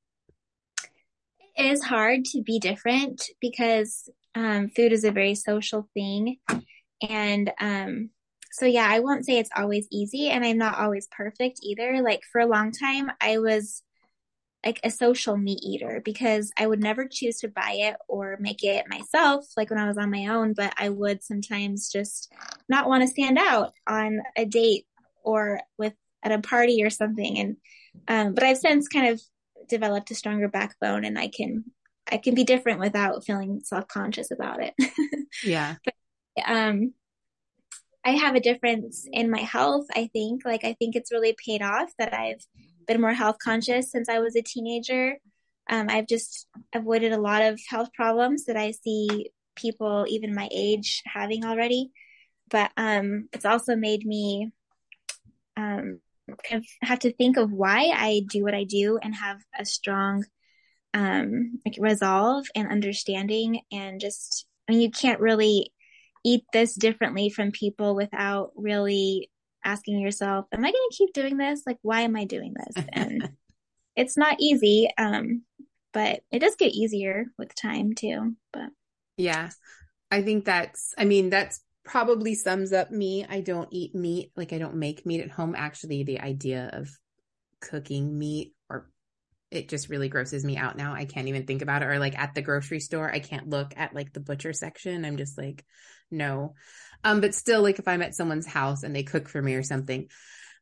is 1.58 1.84
hard 1.84 2.26
to 2.26 2.42
be 2.42 2.60
different 2.60 3.24
because 3.40 4.10
um, 4.36 4.70
food 4.70 4.92
is 4.92 5.04
a 5.04 5.12
very 5.12 5.36
social 5.36 5.88
thing. 5.94 6.38
And 7.08 7.52
um, 7.60 8.10
so, 8.52 8.66
yeah, 8.66 8.88
I 8.90 9.00
won't 9.00 9.26
say 9.26 9.38
it's 9.38 9.50
always 9.56 9.88
easy, 9.92 10.30
and 10.30 10.46
I'm 10.46 10.58
not 10.58 10.78
always 10.78 11.08
perfect 11.12 11.60
either. 11.62 12.02
Like, 12.02 12.22
for 12.32 12.40
a 12.40 12.48
long 12.48 12.72
time, 12.72 13.12
I 13.20 13.40
was 13.40 13.84
like 14.66 14.80
a 14.84 14.90
social 14.90 15.38
meat 15.38 15.60
eater 15.62 16.02
because 16.04 16.52
I 16.58 16.66
would 16.66 16.82
never 16.82 17.08
choose 17.08 17.38
to 17.40 17.48
buy 17.48 17.74
it 17.82 17.98
or 18.08 18.38
make 18.40 18.64
it 18.64 18.90
myself, 18.90 19.46
like 19.56 19.70
when 19.70 19.78
I 19.78 19.88
was 19.88 19.98
on 19.98 20.10
my 20.10 20.28
own, 20.28 20.54
but 20.54 20.74
I 20.78 20.90
would 20.90 21.24
sometimes 21.24 21.92
just 21.92 22.34
not 22.68 22.88
want 22.88 23.04
to 23.04 23.08
stand 23.08 23.38
out 23.38 23.74
on 23.88 24.22
a 24.36 24.46
date 24.46 24.88
or 25.24 25.60
with 25.78 25.94
at 26.24 26.32
a 26.32 26.40
party 26.40 26.84
or 26.84 26.90
something. 26.90 27.38
And, 27.38 27.58
um, 28.08 28.34
but 28.34 28.44
I've 28.44 28.58
since 28.58 28.88
kind 28.88 29.10
of 29.10 29.22
developed 29.68 30.12
a 30.12 30.16
stronger 30.16 30.48
backbone 30.48 31.06
and 31.06 31.18
I 31.18 31.28
can 31.28 31.66
I 32.12 32.18
can 32.18 32.36
be 32.36 32.44
different 32.44 32.80
without 32.80 33.26
feeling 33.26 33.62
self-conscious 33.64 34.32
about 34.32 34.60
it. 34.62 34.74
yeah. 35.44 35.76
But, 35.84 35.94
um 36.46 36.94
I 38.06 38.12
have 38.12 38.36
a 38.36 38.40
difference 38.40 39.08
in 39.12 39.32
my 39.32 39.40
health, 39.40 39.88
I 39.96 40.12
think. 40.14 40.46
Like 40.46 40.64
I 40.64 40.74
think 40.74 40.96
it's 40.96 41.12
really 41.12 41.36
paid 41.44 41.64
off 41.64 41.92
that 41.98 42.14
I've 42.14 42.46
been 42.88 43.02
more 43.02 43.14
health 43.14 43.38
conscious 43.44 43.92
since 43.92 44.10
I 44.10 44.20
was 44.20 44.36
a 44.36 44.44
teenager. 44.44 45.18
Um, 45.68 45.88
I've 45.90 46.06
just 46.06 46.48
avoided 46.74 47.14
a 47.14 47.20
lot 47.20 47.42
of 47.42 47.60
health 47.68 47.90
problems 47.94 48.46
that 48.46 48.58
I 48.58 48.72
see 48.72 49.32
people 49.56 50.06
even 50.08 50.36
my 50.36 50.48
age 50.52 51.02
having 51.06 51.44
already. 51.44 51.92
But 52.52 52.70
um, 52.78 53.28
it's 53.34 53.46
also 53.46 53.76
made 53.76 54.06
me 54.06 54.52
um, 55.58 56.00
have 56.82 57.00
to 57.00 57.13
think 57.13 57.38
of 57.38 57.51
why 57.51 57.91
I 57.94 58.22
do 58.27 58.44
what 58.44 58.55
I 58.55 58.63
do 58.63 59.00
and 59.01 59.13
have 59.15 59.38
a 59.58 59.65
strong 59.65 60.25
um 60.94 61.60
like 61.65 61.75
resolve 61.79 62.46
and 62.55 62.72
understanding 62.72 63.60
and 63.72 64.00
just 64.00 64.48
I 64.67 64.72
mean 64.72 64.82
you 64.82 64.91
can't 64.91 65.20
really 65.20 65.72
eat 66.24 66.44
this 66.51 66.74
differently 66.74 67.29
from 67.29 67.51
people 67.51 67.96
without 67.96 68.51
really 68.55 69.29
asking 69.65 70.00
yourself, 70.00 70.46
am 70.51 70.63
I 70.63 70.72
going 70.72 70.89
to 70.91 70.98
keep 70.98 71.13
doing 71.13 71.38
this? 71.38 71.63
Like, 71.65 71.79
why 71.82 72.01
am 72.01 72.15
I 72.15 72.25
doing 72.25 72.53
this? 72.55 72.84
And 72.94 73.29
it's 73.96 74.15
not 74.17 74.38
easy. 74.39 74.89
Um, 74.98 75.44
but 75.91 76.22
it 76.32 76.39
does 76.39 76.55
get 76.55 76.74
easier 76.74 77.25
with 77.38 77.55
time 77.55 77.96
too. 77.96 78.36
But 78.53 78.70
yeah, 79.17 79.50
I 80.12 80.22
think 80.22 80.46
that's, 80.46 80.94
I 80.98 81.05
mean, 81.05 81.29
that's 81.29 81.62
probably 81.86 82.36
sums 82.36 82.74
up 82.74 82.92
me. 82.92 83.25
I 83.27 83.42
don't 83.42 83.70
eat 83.72 83.96
meat. 83.96 84.32
Like 84.36 84.51
I 84.51 84.58
don't 84.58 84.75
make 84.75 85.06
meat 85.06 85.22
at 85.22 85.32
home. 85.32 85.56
Actually, 85.56 86.04
the 86.04 86.20
idea 86.20 86.70
of 86.74 86.89
cooking 87.62 88.18
meat 88.18 88.54
or 88.70 88.89
it 89.51 89.70
just 89.70 89.89
really 89.89 90.10
grosses 90.10 90.44
me 90.44 90.58
out 90.58 90.75
now. 90.75 90.94
I 90.94 91.06
can't 91.06 91.27
even 91.27 91.46
think 91.46 91.62
about 91.62 91.84
it. 91.84 91.86
Or 91.86 92.00
like 92.00 92.18
at 92.18 92.36
the 92.36 92.42
grocery 92.42 92.80
store, 92.80 93.10
I 93.10 93.20
can't 93.20 93.50
look 93.50 93.74
at 93.77 93.94
like 93.94 94.12
the 94.12 94.20
butcher 94.20 94.51
section. 94.51 95.06
I'm 95.06 95.18
just 95.18 95.38
like, 95.38 95.63
no. 96.12 96.56
Um, 97.04 97.22
but 97.22 97.36
still, 97.36 97.62
like 97.62 97.80
if 97.80 97.88
I'm 97.88 98.01
at 98.01 98.15
someone's 98.15 98.48
house 98.48 98.84
and 98.84 98.96
they 98.96 99.04
cook 99.04 99.30
for 99.30 99.42
me 99.42 99.54
or 99.54 99.63
something, 99.63 100.08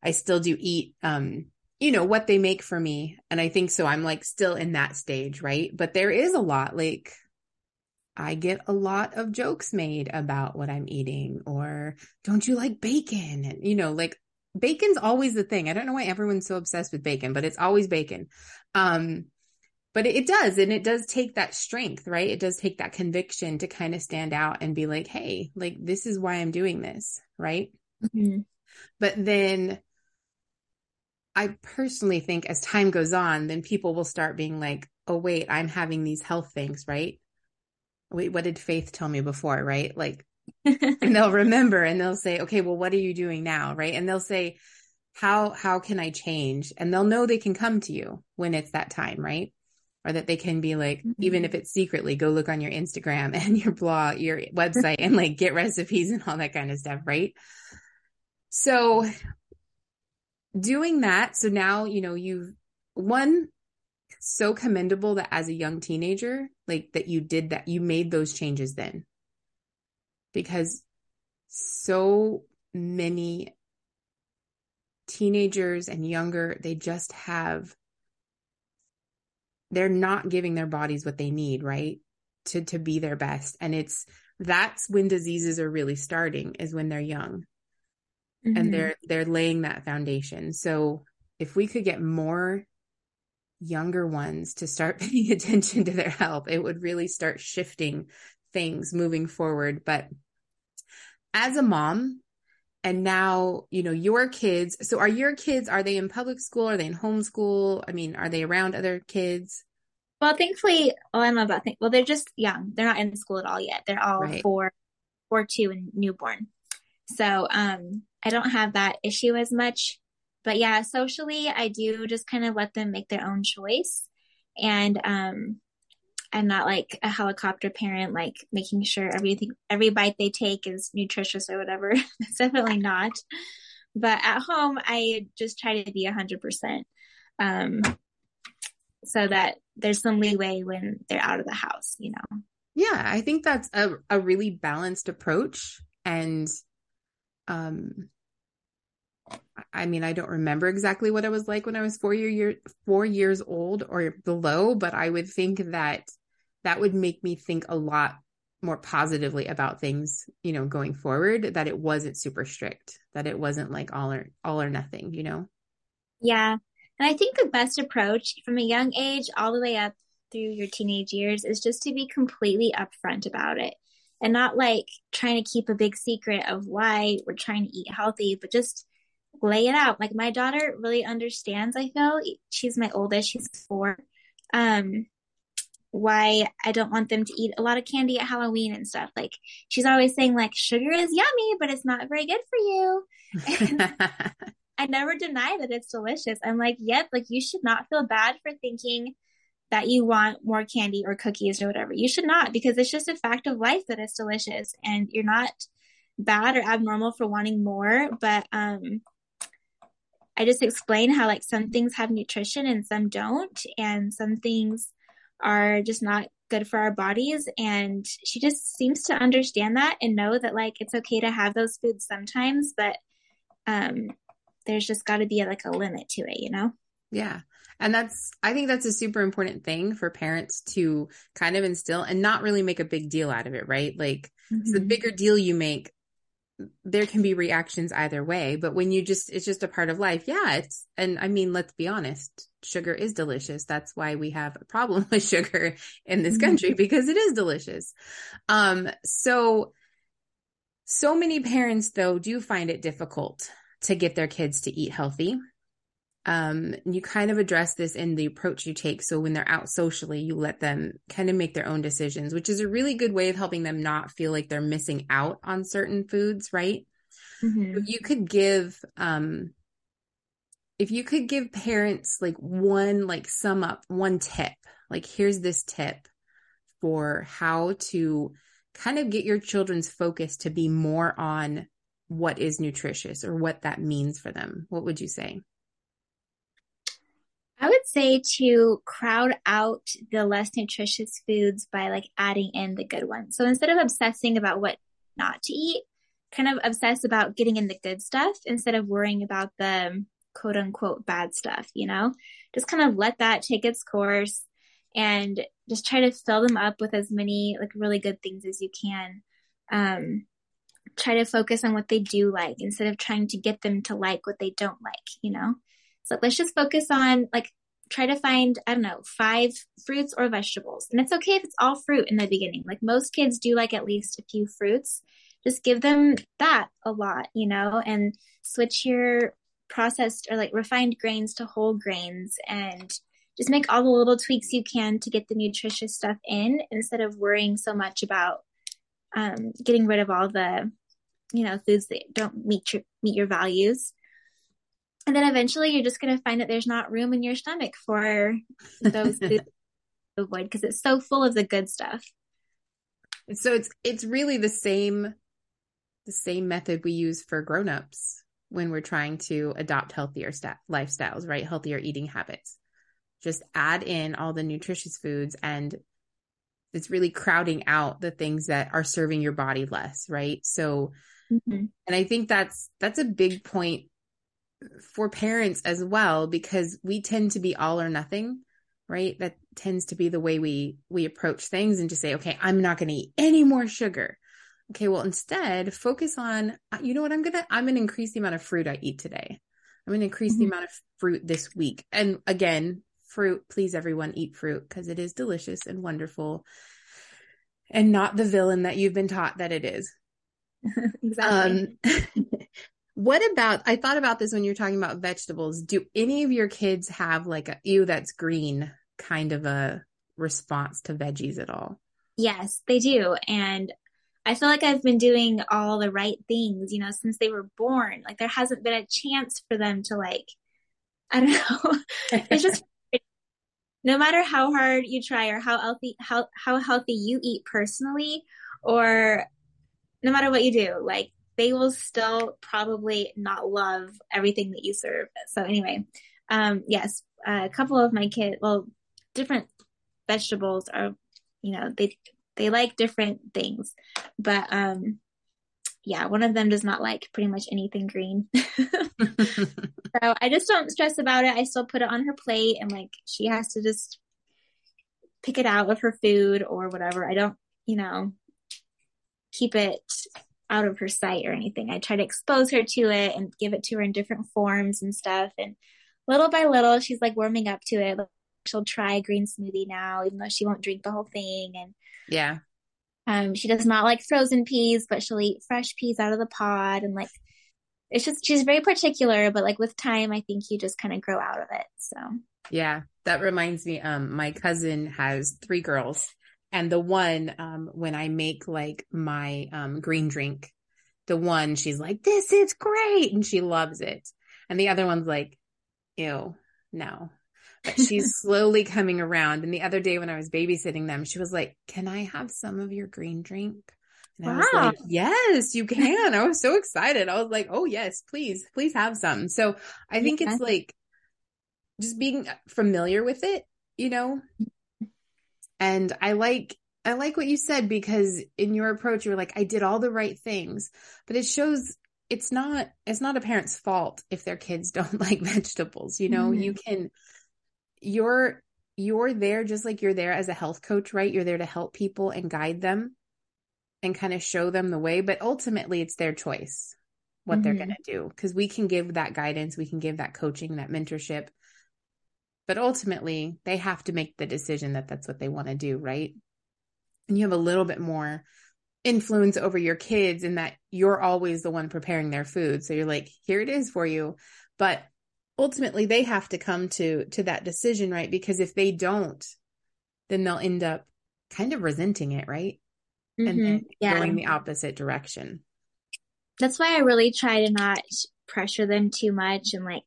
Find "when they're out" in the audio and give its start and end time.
140.64-141.40, 259.20-259.70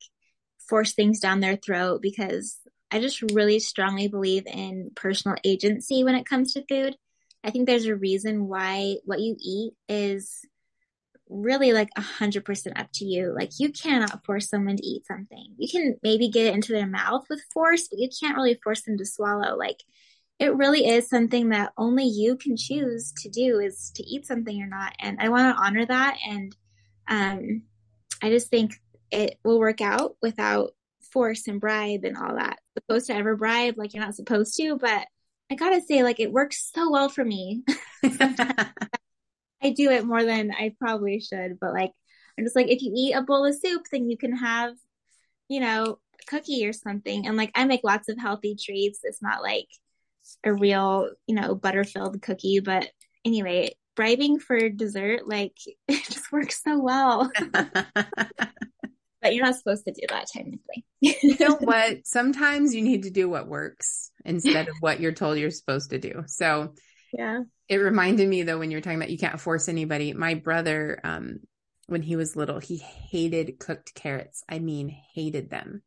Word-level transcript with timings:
force 0.68 0.92
things 0.92 1.20
down 1.20 1.40
their 1.40 1.56
throat 1.56 2.00
because 2.02 2.58
I 2.90 3.00
just 3.00 3.22
really 3.32 3.58
strongly 3.58 4.08
believe 4.08 4.46
in 4.46 4.90
personal 4.94 5.36
agency 5.44 6.04
when 6.04 6.14
it 6.14 6.26
comes 6.26 6.52
to 6.52 6.64
food. 6.68 6.96
I 7.42 7.50
think 7.50 7.66
there's 7.66 7.86
a 7.86 7.96
reason 7.96 8.48
why 8.48 8.96
what 9.04 9.20
you 9.20 9.36
eat 9.40 9.74
is 9.88 10.44
really 11.28 11.72
like 11.72 11.88
a 11.96 12.00
hundred 12.00 12.44
percent 12.44 12.78
up 12.78 12.88
to 12.94 13.04
you. 13.04 13.34
Like 13.34 13.50
you 13.58 13.72
cannot 13.72 14.24
force 14.24 14.48
someone 14.48 14.76
to 14.76 14.86
eat 14.86 15.06
something. 15.06 15.54
You 15.58 15.68
can 15.68 15.96
maybe 16.02 16.28
get 16.28 16.46
it 16.46 16.54
into 16.54 16.72
their 16.72 16.86
mouth 16.86 17.24
with 17.28 17.42
force, 17.52 17.88
but 17.88 17.98
you 17.98 18.08
can't 18.20 18.36
really 18.36 18.58
force 18.62 18.82
them 18.82 18.98
to 18.98 19.06
swallow. 19.06 19.56
Like 19.56 19.82
it 20.38 20.54
really 20.54 20.86
is 20.86 21.08
something 21.08 21.48
that 21.48 21.72
only 21.76 22.04
you 22.04 22.36
can 22.36 22.56
choose 22.56 23.12
to 23.22 23.28
do 23.28 23.58
is 23.58 23.90
to 23.96 24.02
eat 24.04 24.26
something 24.26 24.60
or 24.60 24.66
not. 24.66 24.94
And 25.00 25.18
I 25.20 25.30
want 25.30 25.56
to 25.56 25.62
honor 25.62 25.86
that. 25.86 26.16
And 26.28 26.56
um, 27.08 27.62
I 28.22 28.28
just 28.28 28.48
think 28.48 28.80
it 29.10 29.38
will 29.44 29.58
work 29.58 29.80
out 29.80 30.16
without 30.22 30.72
force 31.12 31.46
and 31.48 31.60
bribe 31.60 32.04
and 32.04 32.16
all 32.16 32.36
that. 32.36 32.58
Supposed 32.78 33.06
to 33.06 33.14
ever 33.14 33.36
bribe, 33.36 33.76
like 33.76 33.94
you're 33.94 34.04
not 34.04 34.14
supposed 34.14 34.56
to, 34.56 34.76
but 34.76 35.06
I 35.50 35.54
gotta 35.54 35.80
say, 35.80 36.02
like 36.02 36.20
it 36.20 36.32
works 36.32 36.70
so 36.74 36.90
well 36.90 37.08
for 37.08 37.24
me. 37.24 37.62
I 38.04 39.70
do 39.74 39.90
it 39.90 40.04
more 40.04 40.24
than 40.24 40.52
I 40.52 40.74
probably 40.78 41.20
should, 41.20 41.58
but 41.60 41.72
like 41.72 41.92
I'm 42.38 42.44
just 42.44 42.56
like 42.56 42.68
if 42.68 42.82
you 42.82 42.92
eat 42.94 43.14
a 43.14 43.22
bowl 43.22 43.46
of 43.46 43.54
soup, 43.54 43.86
then 43.90 44.10
you 44.10 44.16
can 44.18 44.36
have, 44.36 44.74
you 45.48 45.60
know, 45.60 45.98
a 46.20 46.30
cookie 46.30 46.66
or 46.66 46.72
something. 46.72 47.26
And 47.26 47.36
like 47.36 47.52
I 47.54 47.64
make 47.64 47.80
lots 47.84 48.08
of 48.08 48.18
healthy 48.18 48.56
treats. 48.56 49.00
It's 49.02 49.22
not 49.22 49.42
like 49.42 49.68
a 50.44 50.52
real, 50.52 51.10
you 51.26 51.34
know, 51.34 51.54
butter 51.54 51.84
filled 51.84 52.20
cookie. 52.22 52.60
But 52.60 52.90
anyway, 53.24 53.76
bribing 53.94 54.38
for 54.38 54.68
dessert, 54.68 55.26
like 55.26 55.56
it 55.88 56.04
just 56.04 56.30
works 56.32 56.62
so 56.62 56.78
well. 56.78 57.30
but 59.26 59.34
you're 59.34 59.44
not 59.44 59.56
supposed 59.56 59.84
to 59.84 59.92
do 59.92 60.06
that 60.08 60.28
technically. 60.28 60.84
you 61.00 61.36
know 61.40 61.56
what? 61.60 62.06
Sometimes 62.06 62.72
you 62.72 62.82
need 62.82 63.02
to 63.02 63.10
do 63.10 63.28
what 63.28 63.48
works 63.48 64.12
instead 64.24 64.68
of 64.68 64.76
what 64.78 65.00
you're 65.00 65.10
told 65.10 65.36
you're 65.36 65.50
supposed 65.50 65.90
to 65.90 65.98
do. 65.98 66.22
So 66.28 66.74
yeah, 67.12 67.40
it 67.68 67.78
reminded 67.78 68.28
me 68.28 68.44
though 68.44 68.58
when 68.58 68.70
you 68.70 68.76
were 68.76 68.80
talking 68.80 68.98
about 68.98 69.10
you 69.10 69.18
can't 69.18 69.40
force 69.40 69.68
anybody. 69.68 70.12
My 70.12 70.34
brother, 70.34 71.00
um, 71.02 71.40
when 71.88 72.02
he 72.02 72.14
was 72.14 72.36
little, 72.36 72.60
he 72.60 72.76
hated 72.76 73.58
cooked 73.58 73.94
carrots. 73.96 74.44
I 74.48 74.60
mean, 74.60 74.96
hated 75.12 75.50
them. 75.50 75.82